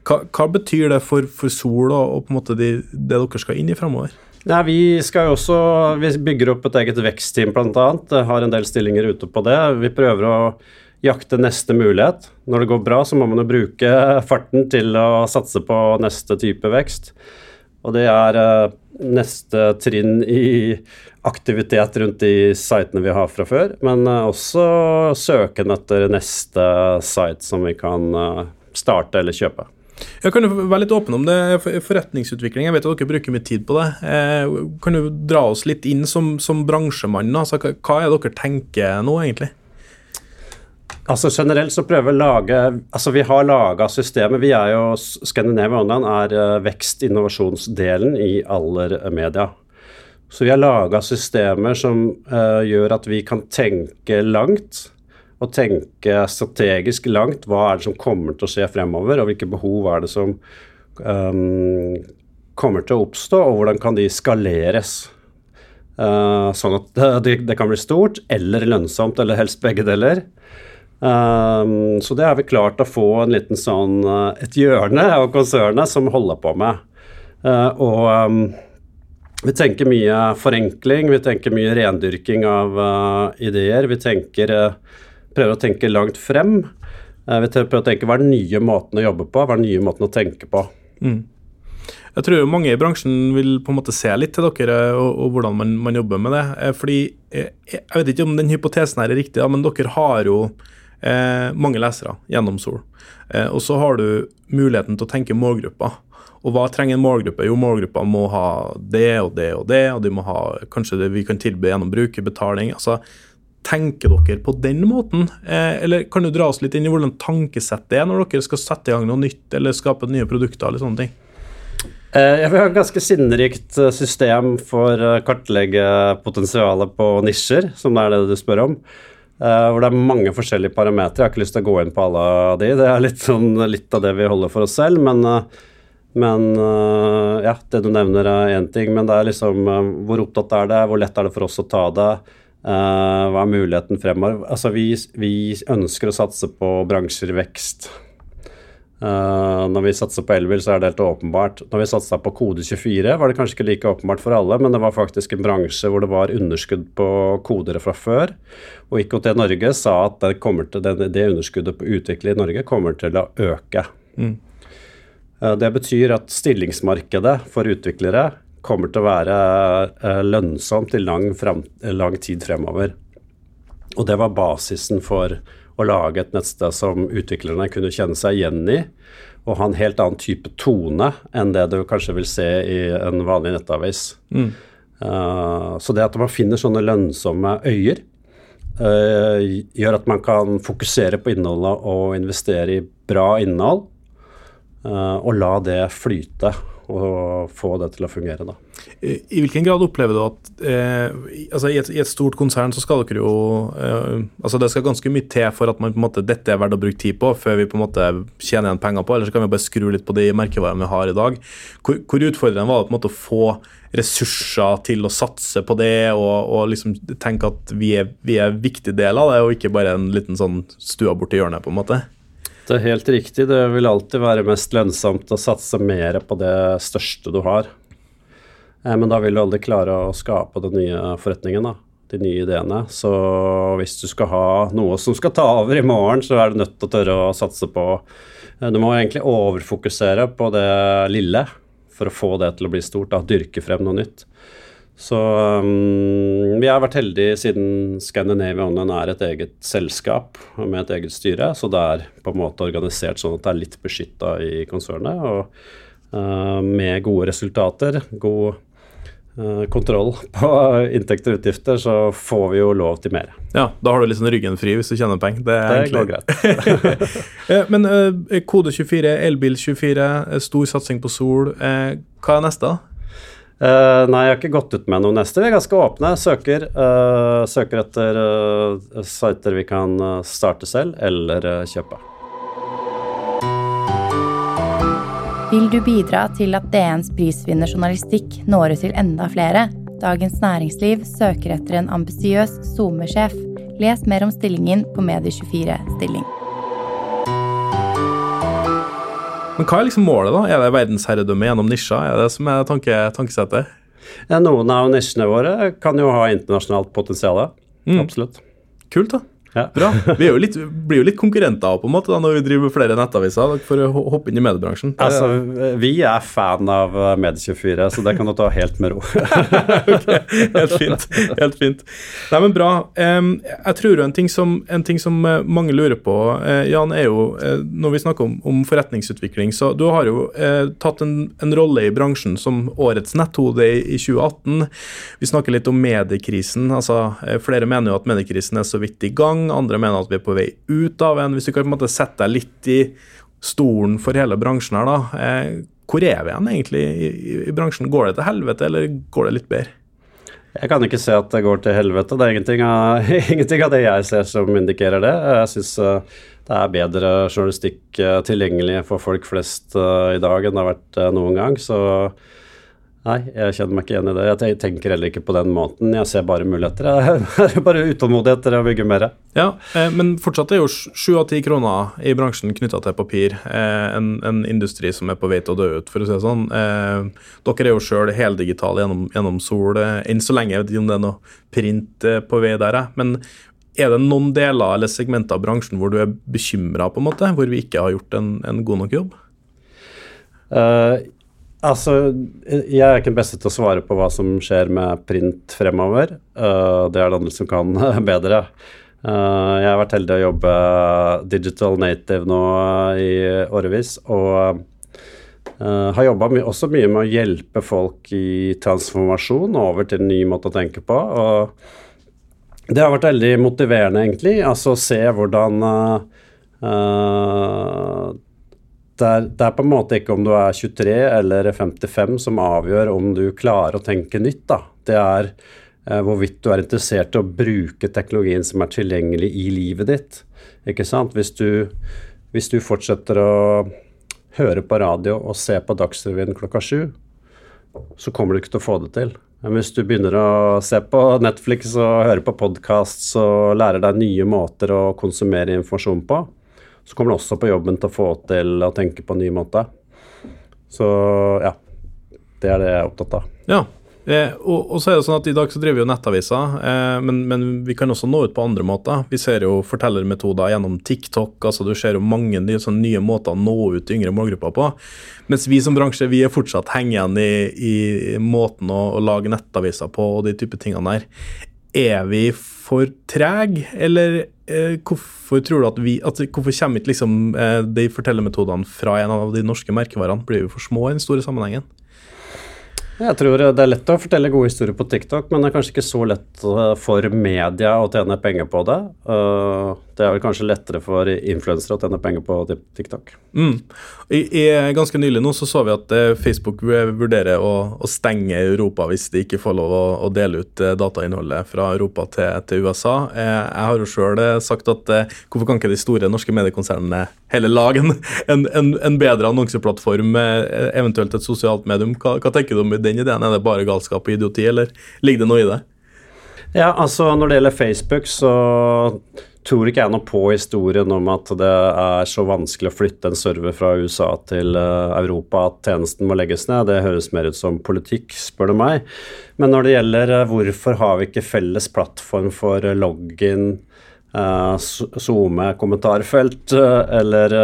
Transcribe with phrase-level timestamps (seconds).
[0.07, 3.43] Hva, hva, betyr det for, for Sol og, og, på en måte de, det dere
[3.43, 4.15] skal inn i framover?
[4.47, 5.57] Nei, vi skal jo også,
[5.99, 7.89] vi bygger opp et eget vekstteam bl.a.
[8.29, 9.57] Har en del stillinger ute på det.
[9.81, 10.37] Vi prøver å
[11.05, 12.29] jakte neste mulighet.
[12.49, 13.91] Når det går bra, så må man jo bruke
[14.27, 17.13] farten til å satse på neste type vekst.
[17.85, 20.75] Og det er uh, neste trinn i
[21.27, 24.67] aktivitet rundt de sitene vi har fra før, men uh, også
[25.17, 26.67] søken etter neste
[27.05, 29.69] site som vi kan uh, starte eller kjøpe.
[30.21, 31.37] Jeg kan du være litt åpen om det,
[31.87, 32.67] forretningsutvikling.
[32.67, 33.87] Jeg vet at dere bruker mye tid på det.
[34.85, 37.33] Kan du dra oss litt inn som, som bransjemann?
[37.33, 39.49] Altså, hva er det dere tenker nå, egentlig?
[41.07, 42.57] Altså Generelt så prøver vi å lage
[42.91, 44.41] Altså vi har laga systemet.
[44.43, 49.47] Vi er jo Scandinavia Online er uh, vekst-innovasjonsdelen i aller media.
[50.27, 54.89] Så vi har laga systemer som uh, gjør at vi kan tenke langt.
[55.39, 57.47] Og tenke strategisk langt.
[57.47, 60.33] Hva er det som kommer til å skje fremover, og hvilke behov er det som
[60.97, 61.93] um,
[62.57, 64.95] kommer til å oppstå, og hvordan kan de skaleres.
[65.97, 66.89] Uh, sånn at
[67.21, 70.25] det, det, kan bli stort eller lønnsomt, eller helst begge deler.
[70.99, 75.27] Um, så det har vi klart å få en liten sånn uh, et hjørne av
[75.33, 76.81] konsernet som holder på med.
[77.45, 78.39] Uh, og um,
[79.45, 83.85] vi tenker mye forenkling, vi tenker mye rendyrking av uh, ideer.
[83.91, 84.53] Vi tenker,
[85.37, 86.63] prøver å tenke langt frem.
[87.27, 89.67] vi prøver å tenke hva er den nye måten å jobbe på, hva er den
[89.69, 90.63] nye måten å tenke på.
[91.05, 91.19] Mm.
[92.17, 95.35] Jeg tror mange i bransjen vil på en måte se litt til dere og, og
[95.35, 96.71] hvordan man, man, jobber med det.
[96.79, 96.97] Fordi
[97.29, 100.39] jeg, jeg, vet ikke om den hypotesen her er riktig, men dere har jo
[101.01, 102.81] eh, mange lesere gjennom Sol.
[103.29, 105.99] Eh, og så har du muligheten til å tenke målgrupper.
[106.45, 107.47] Og hva trenger en målgruppe?
[107.47, 110.41] Jo, målgruppa må ha det og det og det, og de må ha
[110.73, 112.71] kanskje det vi kan tilby gjennom brukerbetaling.
[112.77, 113.01] altså
[113.67, 117.17] Tenker dere på den måten, eh, eller kan du dra oss litt inn i hvordan
[117.19, 120.79] tankesettet er når dere skal sette i gang noe nytt eller skape nye produkter eller
[120.79, 121.11] sånne ting?
[122.15, 125.83] Eh, har vil et ganske sinnrikt eh, system for å kartlegge
[126.23, 128.77] potensialet på nisjer, som er det du spør om.
[129.37, 131.21] Uh, hvor det er mange forskjellige parametere.
[131.21, 132.71] Jeg har ikke lyst til å gå inn på alle av de.
[132.79, 135.01] Det er litt, sånn, litt av det vi holder for oss selv.
[135.05, 135.67] Men, uh,
[136.17, 138.89] men uh, ja, det du nevner er én ting.
[138.95, 139.61] Men det er liksom
[140.09, 142.11] hvor opptatt er det, hvor lett er det for oss å ta det?
[142.67, 144.41] hva er muligheten fremover?
[144.51, 145.29] Altså, vi, vi
[145.71, 147.87] ønsker å satse på bransjer i vekst.
[148.97, 151.59] Uh, når vi satser på elbil, så er det helt åpenbart.
[151.69, 154.81] Når vi satsa på Kode24, var det kanskje ikke like åpenbart for alle, men det
[154.81, 157.09] var faktisk en bransje hvor det var underskudd på
[157.45, 158.33] kodere fra før.
[158.89, 162.97] Og IKT Norge sa at det, til, det, det underskuddet på utvikling i Norge kommer
[162.97, 163.85] til å øke.
[164.17, 164.33] Mm.
[165.43, 168.31] Uh, det betyr at stillingsmarkedet for utviklere
[168.65, 169.37] kommer til å være
[170.01, 171.61] uh, lønnsomt i lang, frem,
[171.93, 172.97] lang tid fremover.
[173.93, 175.37] Og det var basisen for
[175.77, 178.81] å lage et nettsted som utviklerne kunne kjenne seg igjen i,
[179.47, 183.23] og ha en helt annen type tone enn det du kanskje vil se i en
[183.27, 184.09] vanlig nettavis.
[184.33, 184.49] Mm.
[184.97, 188.01] Uh, så det at man finner sånne lønnsomme øyer,
[188.81, 189.37] uh,
[189.77, 193.85] gjør at man kan fokusere på innholdet og investere i bra innhold,
[194.83, 196.55] uh, og la det flyte.
[196.87, 198.45] og få det til å fungere.
[198.47, 198.53] da.
[199.01, 201.13] I, i hvilken grad opplever du at eh,
[201.53, 203.33] altså i, et, i, et, stort konsern så skal dere jo
[203.77, 206.59] eh, altså Det skal ganske mye til for at man på en måte, dette er
[206.61, 208.09] verdt å bruke tid på før vi på en måte
[208.41, 210.91] tjener igjen penger på, eller så kan vi bare skru litt på de merkevarene vi
[210.93, 211.39] har i dag.
[211.85, 213.43] Hvor, hvor utfordrende var det på en måte å få
[213.97, 218.51] ressurser til å satse på det og, og liksom tenke at vi er, vi er
[218.51, 221.73] en viktig del av det, og ikke bare en liten sånn stua borti hjørnet, på
[221.73, 222.01] en måte?
[222.67, 223.45] Det er helt riktig.
[223.47, 227.69] Det vil alltid være mest lønnsomt å satse mer på det største du har.
[228.83, 231.75] Eh, men da vil du aldri klare å skape den nye forretningen, da.
[232.07, 232.85] De nye ideene.
[232.87, 233.11] Så
[233.81, 236.77] hvis du skal ha noe som skal ta over i morgen, så er du nødt
[236.77, 240.69] til å tørre å satse på eh, Du må egentlig overfokusere på det
[241.11, 241.47] lille
[241.97, 243.11] for å få det til å bli stort.
[243.11, 244.27] da, Dyrke frem noe nytt.
[244.97, 245.17] Så
[245.61, 251.13] um, vi har vært heldige siden Scandinavia Online er et eget selskap med et eget
[251.13, 251.51] styre.
[251.57, 255.21] Så det er på en måte organisert sånn at det er litt beskytta i konsernet.
[255.21, 258.57] Og uh, med gode resultater, god
[259.69, 260.49] kontroll på
[260.97, 263.29] inntekter og utgifter, så får vi jo lov til mer.
[263.53, 265.43] Ja, da har du liksom ryggen fri hvis du tjener penger.
[265.45, 267.69] Det, det går greit.
[267.73, 270.09] Men uh, kode 24, elbil 24,
[270.43, 271.53] stor satsing på sol.
[271.53, 272.73] hva er neste?
[273.57, 275.41] Uh, nei, jeg har ikke gått ut med noe neste.
[275.41, 276.13] Vi er ganske åpne.
[276.17, 276.69] Søker,
[277.49, 282.01] søker etter uh, sider vi kan starte selv eller kjøpe.
[285.47, 289.61] Vil du bidra til at DNs prisvinner journalistikk når ut til enda flere?
[290.01, 293.31] Dagens Næringsliv søker etter en ambisiøs SoMe-sjef.
[293.79, 296.25] Les mer om stillingen på Medie24 stilling.
[299.55, 300.43] Men hva er liksom målet, da?
[300.51, 301.95] Er det verdensherredømme gjennom nisjer?
[301.95, 303.71] Er det som er tanke, tankesettet?
[304.27, 307.45] Ja, noen av nisjene våre kan jo ha internasjonalt potensial.
[307.87, 308.03] Mm.
[308.03, 308.43] Absolutt.
[308.91, 309.23] Kult, da.
[309.53, 309.71] Ja.
[309.73, 309.93] Bra.
[310.17, 310.55] Vi jo litt,
[310.87, 313.87] blir jo litt konkurrenter på en måte da, når vi driver flere nettaviser for å
[314.13, 314.93] hoppe inn i mediebransjen.
[315.01, 315.29] Altså,
[315.81, 319.01] Vi er fan av eh, Medie24, så det kan du ta helt med ro.
[319.95, 320.19] okay.
[320.53, 321.07] Helt fint.
[321.39, 321.83] Helt fint.
[322.31, 322.71] Nei, men bra.
[322.97, 327.07] jeg tror en ting, som, en ting som eh, mange lurer på, eh, Jan, er
[327.07, 330.27] jo når vi snakker om, om forretningsutvikling, så du har jo
[330.81, 331.13] tatt en,
[331.43, 334.67] en, rolle i bransjen som årets netthode i, i 2018.
[335.21, 336.69] Vi snakker litt om mediekrisen.
[336.75, 340.17] altså Flere mener jo at mediekrisen er så vidt i gang andre mener at vi
[340.19, 341.37] er på vei ut av en.
[341.37, 342.81] Hvis du kan på en måte sette deg litt i
[343.43, 345.23] stolen for hele bransjen her, da.
[345.23, 345.49] Eh,
[345.87, 347.09] hvor er vi igjen egentlig i,
[347.47, 347.91] i, bransjen?
[347.91, 349.75] Går det til helvete, eller går det litt bedre?
[350.57, 352.17] Jeg kan ikke se at det går til helvete.
[352.17, 355.13] Det er ingenting av, ingenting av det jeg ser som indikerer det.
[355.13, 356.17] Jeg syns uh,
[356.49, 360.99] det er bedre journalistikk uh, tilgjengelig for folk flest i dag enn det har vært
[361.15, 361.59] noen gang.
[361.61, 361.77] Så
[363.07, 364.23] Nei, jeg kjenner meg ikke igjen i det.
[364.27, 365.93] Jeg tenker heller ikke på den måten.
[365.95, 366.89] Jeg ser bare muligheter.
[366.91, 369.05] Jeg er bare utålmodig etter å bygge mer.
[369.37, 369.45] Ja,
[369.79, 373.37] eh, men fortsatt er jo sju av ti kroner i bransjen knytta til papir.
[373.47, 376.15] Eh, en, en, industri som er på vei til å dø ut, for å si
[376.17, 376.47] det sånn.
[376.51, 380.57] Eh, dere er jo sjøl heldigitale gjennom, gjennom Sol enn så lenge.
[380.57, 383.21] Jeg vet ikke om det er noe print på vei der, men
[383.79, 386.89] er det noen deler eller segmenter av bransjen hvor du er bekymra?
[386.91, 389.15] Hvor vi ikke har gjort en, en god nok jobb?
[390.47, 391.03] Uh,
[391.65, 392.13] Altså,
[392.45, 396.19] jeg er ikke den beste til å svare på hva som skjer med print fremover.
[396.37, 397.71] Uh, det er det andre som kan
[398.11, 398.43] bedre.
[399.01, 400.53] Uh, jeg har vært heldig å jobbe
[401.33, 402.41] digital native nå
[403.01, 403.09] i
[403.49, 404.61] årevis, og
[405.57, 410.21] uh, har jobba også mye med å hjelpe folk i transformasjon over til en ny
[410.29, 410.93] måte å tenke på.
[410.93, 414.37] Og det har vært veldig motiverende, egentlig.
[414.45, 415.63] Altså se hvordan
[418.99, 422.41] det er, det er, på en måte ikke om du er 23 eller 55 som
[422.41, 424.43] avgjør om du klarer å tenke nytt.
[424.49, 424.61] Da.
[424.87, 429.49] Det er eh, hvorvidt du er interessert i å bruke teknologien som er tilgjengelig i
[429.53, 430.21] livet ditt.
[430.67, 431.15] Ikke sant?
[431.17, 431.67] Hvis du,
[432.35, 433.35] hvis du fortsetter å
[434.37, 436.81] høre på radio og se på Dagsrevyen klokka sju,
[437.97, 439.13] så kommer du ikke til å få det til.
[439.45, 440.29] Men hvis du begynner å
[440.65, 446.01] se på Netflix og høre på podkast og lærer deg nye måter å konsumere informasjon
[446.09, 446.23] på,
[446.87, 449.27] så kommer du også på jobben til å få til å tenke på en ny
[449.35, 449.65] måte.
[450.71, 450.85] Så
[451.43, 451.51] ja,
[452.39, 453.25] det er det jeg er opptatt av.
[453.47, 453.59] Ja,
[454.05, 456.55] eh, og, og, så er det sånn at I dag så driver vi jo nettaviser,
[456.69, 459.03] eh, men, men, vi kan også nå ut på andre måter.
[459.11, 461.35] Vi ser jo fortellermetoder gjennom TikTok.
[461.49, 464.69] altså Du ser jo mange nye, sånn, nye måter å nå ut yngre målgrupper på.
[465.27, 467.75] Mens vi som bransje vi er fortsatt hengende i,
[468.15, 471.09] i måten å, å, lage nettaviser på og de type tingene der.
[471.77, 476.91] Er vi for trege, eller eh, hvorfor tror du at vi at, Hvorfor kommer ikke
[476.91, 480.25] liksom, eh, de fortellermetodene fra en av de norske merkevarene?
[480.25, 481.67] Blir vi for små i den store sammenhengen?
[482.97, 485.75] Jeg tror det er lett å fortelle gode historier på TikTok, men det er kanskje
[485.75, 488.79] ikke så lett eh, for media å tjene penger på det.
[489.05, 492.35] Uh, Det er vel kanskje lettere for influensere å tjene penger på
[492.77, 493.15] TikTok.
[493.33, 493.55] Mm.
[494.13, 494.43] I, I,
[494.77, 499.07] ganske nylig nå så, så vi at eh, Facebook vurderer å, å, stenge Europa hvis
[499.13, 502.95] de ikke får lov å, å dele ut eh, datainnholdet fra Europa til, til USA.
[503.13, 504.91] Eh, jeg har jo sjøl sagt at
[505.27, 507.95] hvorfor kan ikke de store norske mediekonsernene heller lage en,
[508.29, 510.13] en, en, en bedre annonseplattform,
[510.77, 511.97] eventuelt et sosialt medium?
[511.97, 513.25] Hva, hva tenker du om den ideen?
[513.25, 514.69] Er det bare galskap og idioti, eller
[515.01, 515.63] ligger det noe i det?
[516.55, 518.31] Ja, altså Når det gjelder Facebook, så
[519.47, 523.17] tror ikke jeg noe på historien om at det er så vanskelig å flytte en
[523.17, 526.67] server fra USA til uh, Europa at tjenesten må legges ned.
[526.69, 528.89] Det høres mer ut som politikk, spør du meg.
[529.39, 533.49] Men når det gjelder uh, hvorfor har vi ikke felles plattform for uh, login,
[534.17, 537.39] uh, SoMe, kommentarfelt eller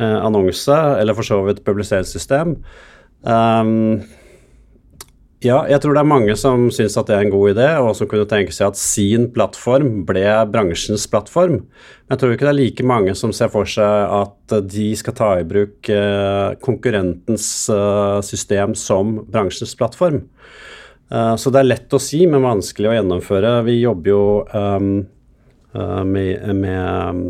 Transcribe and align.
annonse, 0.00 0.78
eller 1.00 1.16
for 1.16 1.26
så 1.26 1.40
vidt 1.46 1.64
publiseringssystem 1.66 2.56
um, 3.22 4.00
ja, 5.40 5.62
jeg 5.64 5.80
tror 5.80 5.94
det 5.96 6.00
er 6.02 6.08
mange 6.10 6.34
som 6.36 6.66
syns 6.68 6.98
at 7.00 7.08
det 7.08 7.14
er 7.16 7.22
en 7.24 7.32
god 7.32 7.54
idé, 7.54 7.68
og 7.80 7.94
som 7.96 8.08
kunne 8.10 8.28
tenke 8.28 8.52
seg 8.52 8.74
at 8.74 8.76
sin 8.76 9.30
plattform 9.32 10.02
ble 10.08 10.26
bransjens 10.52 11.06
plattform. 11.08 11.62
Men 11.64 12.12
jeg 12.12 12.20
tror 12.20 12.34
ikke 12.34 12.44
det 12.44 12.52
er 12.52 12.58
like 12.58 12.84
mange 12.84 13.14
som 13.16 13.32
ser 13.32 13.48
for 13.52 13.68
seg 13.68 14.12
at 14.18 14.56
de 14.68 14.90
skal 15.00 15.16
ta 15.16 15.30
i 15.40 15.46
bruk 15.48 15.88
eh, 15.94 16.58
konkurrentens 16.60 17.48
eh, 17.72 18.20
system 18.26 18.76
som 18.76 19.16
bransjens 19.32 19.72
plattform. 19.80 20.26
Eh, 21.08 21.34
så 21.40 21.48
det 21.48 21.64
er 21.64 21.70
lett 21.70 21.96
å 21.96 22.04
si, 22.04 22.26
men 22.28 22.44
vanskelig 22.44 22.92
å 22.92 22.96
gjennomføre. 22.98 23.56
Vi 23.64 23.80
jobber 23.80 24.12
jo 24.12 24.22
um, 24.52 24.94
med, 26.04 26.48
med 26.58 27.28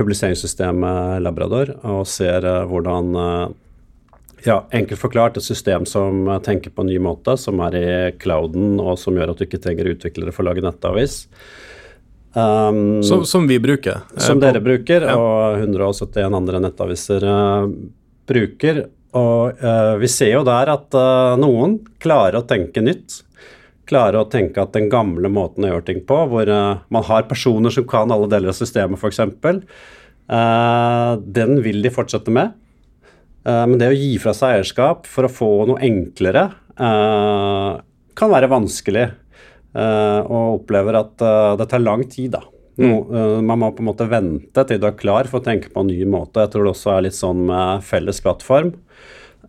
publiseringssystemet 0.00 1.20
Labrador 1.20 1.76
og 1.84 2.06
ser 2.08 2.46
hvordan 2.70 3.12
ja, 4.44 4.60
enkelt 4.70 5.00
forklart 5.00 5.36
et 5.36 5.44
system 5.44 5.86
som 5.88 6.28
tenker 6.44 6.72
på 6.74 6.84
en 6.84 6.90
ny 6.90 6.98
måte, 7.02 7.36
som 7.40 7.60
er 7.66 7.76
i 7.76 7.88
clouden, 8.20 8.78
og 8.80 8.98
som 9.00 9.18
gjør 9.18 9.34
at 9.34 9.40
du 9.40 9.46
ikke 9.46 9.60
trenger 9.62 9.90
utviklere 9.92 10.34
for 10.34 10.44
å 10.44 10.50
lage 10.50 10.64
nettavis. 10.64 11.24
Um, 12.32 13.02
som, 13.02 13.24
som, 13.26 13.48
vi 13.50 13.58
bruker. 13.58 14.04
Eh, 14.14 14.22
som 14.22 14.40
dere 14.40 14.62
bruker, 14.62 15.02
ja. 15.02 15.16
og 15.18 15.58
171 15.58 16.36
andre 16.36 16.60
nettaviser 16.62 17.26
uh, 17.26 17.66
bruker. 18.30 18.84
Og 19.18 19.64
uh, 19.64 19.96
vi 19.98 20.10
ser 20.10 20.36
jo 20.36 20.44
der 20.46 20.70
at 20.70 20.94
uh, 20.94 21.34
noen 21.40 21.80
klarer 22.02 22.38
å 22.38 22.46
tenke 22.46 22.84
nytt. 22.84 23.24
Klarer 23.90 24.22
å 24.22 24.28
tenke 24.30 24.62
at 24.62 24.76
den 24.76 24.86
gamle 24.92 25.32
måten 25.32 25.66
å 25.66 25.72
gjøre 25.72 25.88
ting 25.88 26.04
på, 26.06 26.20
hvor 26.30 26.46
man 26.46 27.06
har 27.08 27.26
personer 27.26 27.74
som 27.74 27.88
kan 27.90 28.12
alle 28.14 28.28
deler 28.30 28.52
av 28.52 28.54
systemet, 28.54 29.00
f.eks., 29.02 29.18
uh, 30.30 31.18
den 31.18 31.58
vil 31.64 31.82
de 31.82 31.90
fortsette 31.90 32.30
med. 32.30 32.54
Eh, 33.46 33.64
men 33.66 33.78
det 33.80 33.90
å 33.90 33.96
gi 33.96 34.14
fra 34.20 34.34
seg 34.36 34.58
eierskap 34.58 35.08
for 35.08 35.26
å 35.26 35.32
få 35.32 35.50
noe 35.70 35.80
enklere 35.86 36.50
eh, 36.76 37.72
kan 38.18 38.32
være 38.32 38.50
vanskelig. 38.52 39.08
Eh, 39.70 40.20
og 40.26 40.60
opplever 40.60 40.98
at 40.98 41.14
det 41.60 41.68
tar 41.70 41.84
lang 41.84 42.04
tid, 42.10 42.34
da. 42.38 42.44
Mm. 42.80 43.44
man 43.44 43.58
må 43.60 43.66
på 43.76 43.82
en 43.82 43.90
måte 43.90 44.06
vente 44.08 44.62
til 44.64 44.78
du 44.80 44.86
er 44.88 44.94
klar 44.96 45.26
for 45.28 45.42
å 45.42 45.44
tenke 45.44 45.68
på 45.68 45.82
en 45.82 45.90
ny 45.90 45.98
måte. 46.08 46.40
Jeg 46.40 46.52
tror 46.54 46.64
det 46.64 46.70
også 46.70 46.92
er 46.94 47.02
litt 47.04 47.16
sånn 47.16 47.42
med 47.50 47.82
felles 47.84 48.22
plattform. 48.24 48.70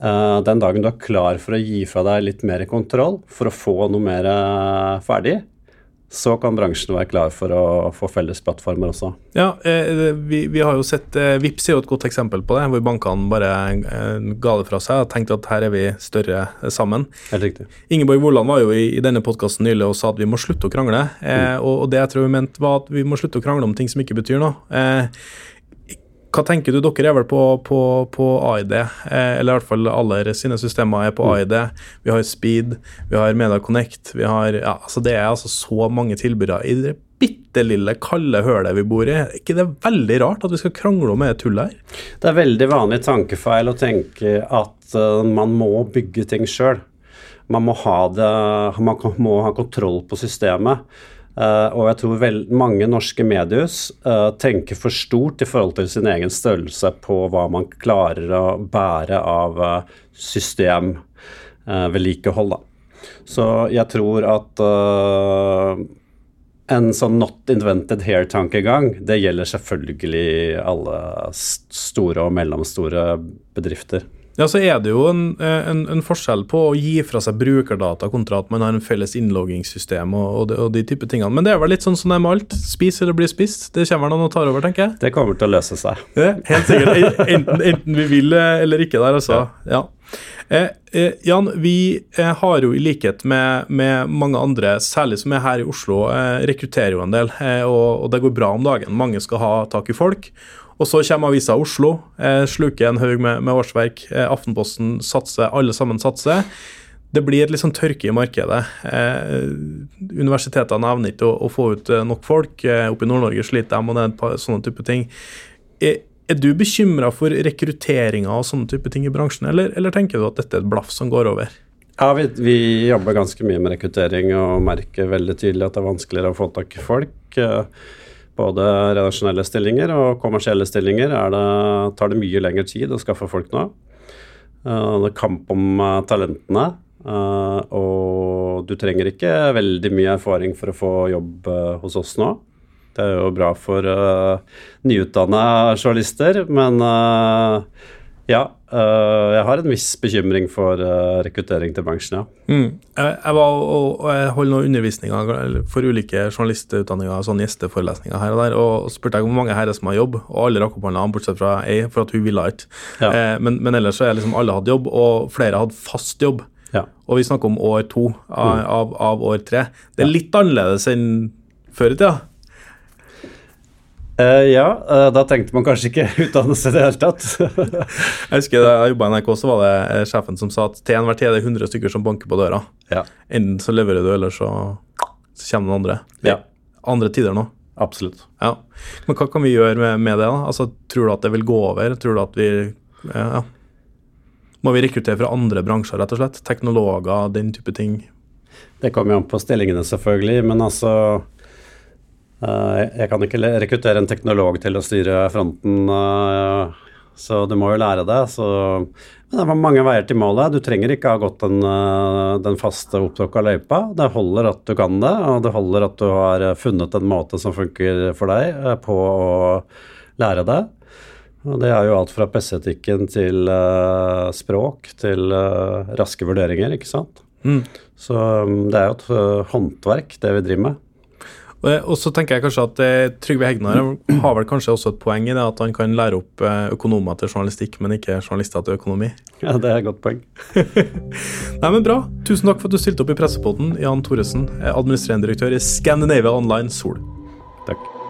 den 0.01 0.59
dagen 0.59 0.83
du 0.83 0.89
er 0.89 0.97
klar 0.99 1.39
for 1.39 1.55
å 1.55 1.61
gi 1.61 1.85
fra 1.87 2.03
deg 2.03 2.25
litt 2.25 2.43
mer 2.43 2.65
kontroll, 2.67 3.21
for 3.31 3.47
å 3.47 3.53
få 3.55 3.87
noe 3.93 4.03
mer 4.03 4.27
ferdig, 5.05 5.37
så 6.11 6.33
kan 6.41 6.57
bransjen 6.57 6.91
være 6.91 7.07
klar 7.07 7.29
for 7.31 7.53
å 7.55 7.63
få 7.95 8.09
felles 8.11 8.41
plattformer 8.43 8.91
også. 8.91 9.13
Ja, 9.37 9.53
eh, 9.63 10.11
vi, 10.11 10.41
vi, 10.51 10.59
har 10.59 10.75
jo 10.75 10.83
sett 10.83 11.15
eh, 11.15 11.37
Vips 11.39 11.69
er 11.69 11.77
jo 11.77 11.83
et 11.85 11.87
godt 11.87 12.03
eksempel 12.09 12.43
på 12.43 12.57
det, 12.57 12.65
hvor 12.73 12.83
bankene 12.83 13.29
bare 13.31 13.51
eh, 13.79 14.25
ga 14.43 14.57
det 14.59 14.67
fra 14.67 14.81
seg 14.83 15.05
og 15.05 15.11
tenkte 15.13 15.37
at 15.39 15.47
her 15.53 15.67
er 15.69 15.71
vi 15.71 15.85
større 16.03 16.43
sammen. 16.67 17.07
Helt 17.31 17.47
riktig. 17.47 17.69
Ingeborg 17.95 18.19
Wolland 18.25 18.51
var 18.51 18.59
jo 18.59 18.73
i, 18.75 18.89
i 18.97 19.03
denne 19.03 19.23
podkasten 19.23 19.69
nylig 19.69 19.87
og 19.87 19.95
sa 20.01 20.11
at 20.11 20.19
vi 20.19 20.27
må 20.27 20.39
slutte 20.41 20.67
å 20.67 20.73
krangle. 20.73 21.05
Mm. 21.21 21.63
og, 21.63 21.85
og, 21.85 21.87
det 21.93 22.01
jeg 22.01 22.11
tror 22.11 22.27
vi 22.27 22.33
mente 22.35 22.63
var 22.63 22.81
at 22.81 22.91
vi 22.91 23.05
må 23.07 23.19
slutte 23.19 23.39
å 23.39 23.45
krangle 23.45 23.69
om 23.69 23.77
ting 23.77 23.87
som 23.91 24.03
ikke 24.03 24.19
betyr 24.19 24.43
noe. 24.43 24.83
Hva 26.31 26.45
tenker 26.47 26.71
du? 26.71 26.79
Dere 26.79 27.11
er 27.11 27.15
vel 27.17 27.27
på, 27.27 27.41
på, 27.67 27.79
på 28.13 28.27
AID, 28.53 28.73
eh, 28.79 29.33
eller 29.41 29.51
i 29.51 29.59
hvert 29.59 29.67
fall 29.67 29.91
alle 29.91 30.35
sine 30.37 30.55
systemer 30.59 31.09
er 31.09 31.15
på 31.15 31.27
mm. 31.27 31.31
AID. 31.35 31.55
Vi 32.07 32.13
har 32.13 32.23
Speed, 32.27 32.77
vi 33.11 33.19
har 33.19 33.35
Media 33.35 33.59
Connect, 33.63 34.13
vi 34.15 34.23
har 34.23 34.55
ja, 34.55 34.77
altså 34.79 35.03
Det 35.03 35.17
er 35.17 35.27
altså 35.27 35.51
så 35.51 35.89
mange 35.91 36.15
tilbydere 36.19 36.63
i 36.67 36.77
det 36.79 36.97
bitte 37.21 37.61
lille, 37.65 37.93
kalde 38.01 38.41
hølet 38.45 38.77
vi 38.79 38.85
bor 38.87 39.09
i. 39.09 39.13
Er 39.13 39.35
ikke 39.37 39.55
det 39.57 39.67
veldig 39.83 40.21
rart 40.23 40.45
at 40.47 40.53
vi 40.55 40.61
skal 40.61 40.73
krangle 40.73 41.13
om 41.13 41.25
et 41.25 41.41
tull 41.41 41.59
her? 41.61 41.75
Det 42.21 42.31
er 42.31 42.39
veldig 42.39 42.69
vanlig 42.71 43.01
tankefeil 43.05 43.69
å 43.69 43.77
tenke 43.77 44.39
at 44.41 44.95
uh, 44.97 45.21
man 45.27 45.53
må 45.59 45.83
bygge 45.93 46.25
ting 46.31 46.47
sjøl. 46.49 46.81
Man 47.51 47.67
det, 48.15 48.31
man 48.79 49.01
må 49.19 49.41
ha 49.43 49.51
kontroll 49.53 50.01
på 50.07 50.17
systemet. 50.17 50.87
Uh, 51.31 51.71
og 51.71 51.85
jeg 51.87 51.95
tror 52.01 52.17
vel, 52.19 52.41
mange 52.51 52.83
norske 52.91 53.23
mediehus 53.23 53.95
uh, 54.03 54.35
tenker 54.41 54.75
for 54.75 54.91
stort 54.91 55.41
i 55.41 55.45
forhold 55.47 55.75
til 55.77 55.87
sin 55.93 56.07
egen 56.11 56.29
størrelse 56.33 56.91
på 57.05 57.29
hva 57.31 57.47
man 57.51 57.65
klarer 57.79 58.31
å 58.35 58.57
bære 58.59 59.15
av 59.15 59.59
uh, 59.63 59.81
systemvedlikehold. 60.11 62.55
Så 63.31 63.67
jeg 63.71 63.87
tror 63.93 64.23
at 64.27 64.59
en 66.71 66.93
sånn 66.95 67.19
not 67.21 67.49
invented 67.49 68.01
hair-tankegang, 68.05 68.95
det 69.07 69.17
gjelder 69.21 69.45
selvfølgelig 69.49 70.57
alle 70.59 70.97
store 71.33 72.21
og 72.27 72.33
mellomstore 72.35 73.17
bedrifter. 73.55 74.01
Ja, 74.39 74.47
så 74.47 74.61
er 74.61 74.79
det 74.83 74.93
jo 74.93 75.05
en, 75.09 75.23
en, 75.43 75.83
en, 75.91 76.01
forskjell 76.05 76.45
på 76.49 76.61
å 76.69 76.75
gi 76.77 77.01
fra 77.05 77.19
seg 77.23 77.35
brukerdata 77.41 78.07
kontra 78.13 78.39
at 78.41 78.51
man 78.53 78.63
har 78.63 78.73
en 78.73 78.83
felles 78.83 79.17
innloggingssystem 79.19 80.15
og, 80.17 80.27
og, 80.29 80.45
de, 80.51 80.59
og 80.65 80.71
de 80.75 80.85
type 80.87 81.09
tingene. 81.11 81.33
Men 81.35 81.47
det 81.47 81.53
er 81.53 81.61
vel 81.61 81.73
litt 81.73 81.85
sånn 81.85 81.99
som 81.99 82.13
det 82.13 82.19
er 82.19 82.25
med 82.25 82.37
alt. 82.37 82.55
Spis 82.55 83.01
eller 83.03 83.17
bli 83.17 83.27
spist. 83.29 83.69
Det 83.75 83.87
kommer 83.91 84.13
noen 84.13 84.29
og 84.29 84.33
tar 84.33 84.49
over, 84.49 84.63
tenker 84.63 84.87
jeg. 84.87 84.97
Det 85.03 85.13
kommer 85.15 85.37
til 85.37 85.51
å 85.51 85.55
løse 85.57 85.79
seg. 85.79 85.99
Ja, 86.15 86.35
helt 86.47 86.69
sikkert. 86.71 87.19
Enten, 87.35 87.65
enten, 87.73 87.97
vi 87.97 88.07
vil 88.09 88.35
eller 88.35 88.83
ikke 88.83 89.01
der, 89.01 89.19
altså. 89.19 89.43
Ja. 89.69 89.85
Eh, 90.51 90.67
eh, 90.91 91.11
Jan, 91.23 91.51
vi 91.55 92.03
eh, 92.17 92.33
har 92.37 92.61
jo 92.61 92.73
i 92.75 92.79
likhet 92.79 93.23
med, 93.23 93.69
med, 93.69 94.09
mange 94.09 94.39
andre, 94.39 94.73
særlig 94.83 95.21
som 95.21 95.31
er 95.31 95.43
her 95.45 95.61
i 95.63 95.67
Oslo, 95.67 96.01
eh, 96.11 96.43
rekrutterer 96.49 96.97
jo 96.97 97.05
en 97.05 97.13
del. 97.13 97.31
Eh, 97.39 97.63
og, 97.63 98.03
og 98.03 98.11
det 98.11 98.19
går 98.25 98.33
bra 98.35 98.49
om 98.57 98.65
dagen. 98.65 98.91
Mange 98.99 99.21
skal 99.23 99.39
ha 99.39 99.53
tak 99.71 99.89
i 99.89 99.95
folk. 99.95 100.27
Og 100.81 100.87
så 100.89 101.03
kommer 101.05 101.29
avisa 101.29 101.53
Oslo, 101.61 101.91
sluker 102.49 102.89
en 102.89 102.99
haug 103.01 103.21
med, 103.21 103.43
med, 103.45 103.53
årsverk. 103.53 104.07
Eh, 104.09 104.25
Aftenposten 104.25 104.95
satser, 105.05 105.51
alle 105.53 105.75
sammen 105.77 106.01
satser. 106.01 106.41
Det 107.13 107.21
blir 107.27 107.43
et 107.43 107.51
litt 107.53 107.61
sånn 107.61 107.75
tørke 107.75 108.07
i 108.09 108.15
markedet. 108.15 108.63
Eh, 108.89 109.51
universitetene 110.09 110.89
evner 110.95 111.13
ikke 111.13 111.27
å, 111.27 111.35
å, 111.45 111.51
få 111.53 111.67
ut 111.75 111.91
eh, 111.93 112.05
nok 112.07 112.25
folk. 112.25 112.65
Oppe 112.65 113.05
i 113.05 113.11
Nord-Norge 113.11 113.45
sliter 113.45 113.75
de, 113.75 113.83
og 113.83 113.97
det 113.99 114.07
er 114.07 114.13
et 114.13 114.21
par 114.23 114.37
sånne 114.41 114.65
type 114.65 114.87
ting. 114.87 115.05
Er, 115.85 116.01
er 116.31 116.39
du 116.39 116.49
bekymra 116.57 117.11
for 117.13 117.35
rekrutteringa 117.49 118.33
og 118.33 118.47
sånne 118.49 118.71
type 118.71 118.89
ting 118.93 119.05
i 119.05 119.13
bransjen, 119.13 119.51
eller, 119.51 119.75
eller, 119.77 119.93
tenker 119.93 120.17
du 120.17 120.29
at 120.31 120.41
dette 120.41 120.57
er 120.57 120.65
et 120.65 120.71
blaff 120.71 120.89
som 120.93 121.13
går 121.13 121.29
over? 121.35 121.53
Ja, 121.99 122.09
vi, 122.17 122.25
vi, 122.41 122.59
jobber 122.87 123.19
ganske 123.19 123.45
mye 123.45 123.61
med 123.61 123.75
rekruttering 123.75 124.31
og 124.33 124.63
merker 124.65 125.11
veldig 125.11 125.37
tydelig 125.37 125.67
at 125.67 125.75
det 125.75 125.83
er 125.83 125.91
vanskeligere 125.91 126.33
å 126.33 126.39
få 126.41 126.49
tak 126.55 126.73
i 126.79 126.85
folk. 126.89 127.13
Både 128.41 128.65
redaksjonelle 128.95 129.45
stillinger 129.45 129.93
og 129.93 130.21
kommersielle 130.23 130.65
stillinger 130.65 131.13
det, 131.13 131.45
tar 131.99 132.11
det 132.11 132.19
mye 132.21 132.41
lengre 132.41 132.65
tid 132.67 132.91
å 132.91 132.99
skaffe 133.01 133.29
folk 133.29 133.51
nå. 133.53 133.67
Uh, 134.65 135.01
det 135.01 135.11
er 135.11 135.17
kamp 135.17 135.49
om 135.53 135.81
uh, 135.81 135.99
talentene. 136.09 136.71
Uh, 137.01 137.59
og 137.73 138.67
du 138.69 138.75
trenger 138.77 139.09
ikke 139.09 139.33
veldig 139.57 139.91
mye 139.93 140.15
erfaring 140.19 140.53
for 140.57 140.69
å 140.69 140.77
få 140.77 140.93
jobb 141.13 141.49
hos 141.81 141.97
oss 141.97 142.15
nå. 142.21 142.35
Det 142.91 143.05
er 143.05 143.15
jo 143.15 143.31
bra 143.31 143.53
for 143.55 143.85
nyutdanna 144.83 145.43
journalister, 145.77 146.41
men 146.51 146.75
ja, 148.31 148.41
øh, 148.71 149.29
jeg 149.35 149.43
har 149.47 149.61
en 149.61 149.69
viss 149.69 149.87
bekymring 150.01 150.47
for 150.51 150.79
øh, 150.79 151.19
rekruttering 151.25 151.73
til 151.75 151.85
bransjen, 151.85 152.21
ja. 152.21 152.23
Mm. 152.47 152.69
Jeg, 152.97 153.17
jeg, 153.25 153.35
var 153.37 153.57
og, 153.57 153.89
og 153.99 154.07
jeg 154.15 154.29
holdt 154.37 154.53
noen 154.53 154.69
undervisninger 154.69 155.57
for 155.71 155.87
ulike 155.87 156.23
journalistutdanninger, 156.29 157.25
sånn 157.27 157.43
gjesteforelesninger 157.43 158.23
her 158.23 158.37
og 158.37 158.41
der, 158.43 158.55
og 158.57 158.87
spurte 158.93 159.19
jeg 159.19 159.27
hvor 159.27 159.37
mange 159.41 159.57
herrer 159.57 159.75
som 159.77 159.91
har 159.91 159.99
jobb, 159.99 160.17
og 160.23 160.39
alle 160.45 160.63
rakk 160.63 160.79
opp 160.79 160.87
hånda, 160.87 161.03
bortsett 161.11 161.41
fra 161.41 161.57
ei, 161.67 161.83
for 161.91 162.05
at 162.05 162.15
hun 162.15 162.25
ville 162.25 162.47
ikke. 162.53 162.71
Ja. 163.03 163.11
Eh, 163.11 163.35
men, 163.43 163.59
men, 163.59 163.77
ellers 163.77 163.99
så 164.01 164.07
er 164.07 164.17
liksom 164.17 164.37
alle 164.39 164.55
hatt 164.55 164.71
jobb, 164.71 164.87
og 164.87 165.29
flere 165.35 165.61
hadde 165.61 165.77
fast 165.77 166.23
jobb. 166.23 166.45
Ja. 166.71 166.87
Og 167.11 167.19
vi 167.19 167.27
snakker 167.27 167.51
om 167.51 167.59
år 167.59 167.85
to 167.91 168.09
av, 168.31 168.55
mm. 168.55 168.65
av, 168.79 168.97
av 169.11 169.23
år 169.33 169.45
tre. 169.47 169.67
Det 169.97 170.05
er 170.05 170.13
litt 170.13 170.35
annerledes 170.37 170.87
enn 170.87 171.07
før 171.75 171.95
i 171.95 171.99
tida. 171.99 172.15
Uh, 174.19 174.43
ja, 174.51 174.65
uh, 174.91 175.07
da 175.13 175.23
trengte 175.25 175.55
man 175.55 175.63
kanskje 175.65 175.89
ikke 175.89 176.05
utdannelse 176.25 176.69
i 176.69 176.75
det 176.75 176.83
hele 176.83 176.99
tatt. 176.99 177.25
jeg 177.39 178.41
husker 178.41 178.65
Da 178.65 178.73
jeg 178.81 178.93
jobba 178.93 179.07
i 179.07 179.13
NRK, 179.15 179.31
så 179.39 179.49
var 179.49 179.63
det 179.63 180.01
sjefen 180.11 180.39
som 180.39 180.51
sa 180.53 180.67
at 180.67 180.81
til 180.83 180.99
enhver 180.99 181.17
tid 181.17 181.29
er 181.29 181.37
det 181.37 181.45
100 181.45 181.71
stykker 181.71 181.93
som 181.93 182.03
banker 182.05 182.29
på 182.29 182.39
døra. 182.39 182.61
Ja. 182.91 183.05
Enten 183.31 183.61
så 183.63 183.73
leverer 183.73 184.03
du, 184.03 184.11
eller 184.13 184.33
så, 184.35 184.51
så 185.37 185.55
kommer 185.55 185.71
den 185.71 185.79
andre. 185.79 185.97
Ja. 186.27 186.41
Andre 186.91 187.09
tider 187.13 187.35
nå. 187.37 187.47
Absolutt. 187.81 188.27
Ja. 188.43 188.57
Men 189.07 189.17
hva 189.17 189.29
kan 189.31 189.45
vi 189.45 189.55
gjøre 189.55 189.79
med, 189.79 190.03
med 190.03 190.19
det? 190.19 190.27
da? 190.27 190.45
Altså, 190.51 190.69
Tror 190.91 191.07
du 191.07 191.15
at 191.15 191.25
det 191.25 191.31
vil 191.37 191.47
gå 191.47 191.57
over? 191.71 191.95
Tror 191.97 192.17
du 192.17 192.21
at 192.21 192.37
vi 192.37 192.51
ja. 193.15 193.41
Må 194.61 194.75
vi 194.75 194.83
rekruttere 194.83 195.17
fra 195.17 195.31
andre 195.33 195.63
bransjer, 195.65 195.97
rett 195.97 196.11
og 196.13 196.19
slett? 196.19 196.43
Teknologer, 196.45 197.31
den 197.33 197.49
type 197.55 197.73
ting? 197.73 198.03
Det 198.83 198.91
kommer 198.93 199.15
jo 199.15 199.23
an 199.23 199.29
på 199.31 199.39
stillingene, 199.41 199.81
selvfølgelig. 199.87 200.43
Men 200.51 200.61
altså 200.67 200.91
Eh, 201.15 201.21
jeg 202.41 203.09
kan 203.11 203.21
ikke 203.21 203.39
rekruttere 203.61 204.01
en 204.01 204.09
teknolog 204.09 204.57
til 204.63 204.77
å 204.77 204.81
styre 204.81 205.27
fronten, 205.33 205.83
eh, 205.93 206.87
så 207.21 207.43
du 207.45 207.53
må 207.59 207.69
jo 207.73 207.81
lære 207.83 208.05
det. 208.07 208.21
Så, 208.33 208.47
men 208.81 209.37
det 209.37 209.45
var 209.45 209.59
mange 209.59 209.83
veier 209.85 210.07
til 210.09 210.17
målet. 210.17 210.55
Du 210.55 210.57
trenger 210.63 210.95
ikke 210.95 211.13
ha 211.13 211.21
gått 211.21 211.43
den, 211.43 211.61
eh, 211.61 212.41
den 212.41 212.57
faste 212.57 212.97
opptråkka 212.97 213.45
løypa. 213.45 213.81
Det 213.97 214.09
holder 214.15 214.49
at 214.55 214.65
du 214.65 214.73
kan 214.75 214.97
det, 215.03 215.13
og 215.29 215.45
det 215.45 215.53
holder 215.53 215.85
at 215.85 215.97
du 216.01 216.07
har 216.09 216.47
funnet 216.57 216.97
en 216.97 217.09
måte 217.13 217.37
som 217.41 217.53
funker 217.53 218.15
for 218.17 218.33
deg 218.33 218.81
på 218.81 218.97
å 218.97 219.63
lære 220.21 220.45
det. 220.49 220.61
Og 221.45 221.57
det 221.61 221.69
er 221.73 221.87
jo 221.89 221.97
alt 221.97 222.13
fra 222.13 222.29
PC-etikken 222.29 223.07
til 223.09 223.49
språk 224.37 224.91
til 225.01 225.33
raske 225.97 226.25
vurderinger, 226.25 226.73
ikke 226.73 226.89
sant. 226.89 227.23
Mm. 227.41 227.63
Så 227.97 228.13
um, 228.13 228.69
det 228.69 228.77
er 228.77 228.91
jo 228.91 228.97
et 228.99 229.49
håndverk, 229.49 230.17
det 230.21 230.35
vi 230.37 230.43
driver 230.45 230.65
med. 230.67 230.81
Og 231.61 231.93
så 231.99 232.09
tenker 232.13 232.37
jeg 232.37 232.45
kanskje 232.45 232.63
at 232.65 232.79
eh, 232.81 233.11
Trygve 233.21 233.45
Hegnar 233.45 233.77
har 234.23 234.37
vel 234.37 234.47
kanskje 234.49 234.73
også 234.73 234.95
et 234.95 234.99
poeng 235.03 235.27
i 235.29 235.35
det 235.35 235.43
at 235.43 235.61
han 235.61 235.75
kan 235.75 235.93
lære 235.97 236.17
opp 236.17 236.41
eh, 236.41 236.73
økonomer 236.73 237.19
til 237.19 237.29
journalistikk, 237.29 237.77
men 237.83 237.97
ikke 237.99 238.17
journalister 238.17 238.65
til 238.65 238.79
økonomi. 238.79 239.11
Ja, 239.41 239.55
det 239.57 239.71
er 239.71 239.79
et 239.79 239.87
godt 239.87 240.03
poeng. 240.03 240.19
Nei, 241.61 241.69
men 241.69 241.81
Bra. 241.85 242.03
Tusen 242.29 242.49
takk 242.49 242.61
for 242.61 242.69
at 242.69 242.75
du 242.75 242.81
stilte 242.81 243.01
opp 243.01 243.09
i 243.09 243.17
Pressepoden, 243.17 243.71
Jan 243.81 244.03
Thoresen, 244.05 244.45
administrerende 244.61 245.25
direktør 245.25 245.57
i 245.57 245.63
Scandinavia 245.65 246.33
Online 246.33 246.69
Sol. 246.69 247.01
Takk. 247.65 248.00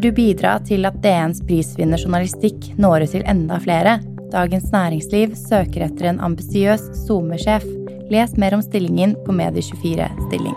Du 0.00 0.08
bidra 0.16 0.54
til 0.64 0.88
at 0.88 0.94
DNs 1.04 1.42
prisvinner 1.44 2.00
journalistikk 2.00 2.70
når 2.80 3.04
ut 3.04 3.12
til 3.12 3.26
enda 3.28 3.58
flere? 3.60 3.98
Dagens 4.32 4.70
Næringsliv 4.72 5.34
søker 5.36 5.84
etter 5.90 6.08
en 6.08 6.22
ambisiøs 6.24 6.86
SoMe-sjef. 7.02 7.68
Les 8.08 8.32
mer 8.40 8.56
om 8.56 8.64
stillingen 8.64 9.12
på 9.26 9.36
Medie24 9.36 10.08
stilling. 10.24 10.56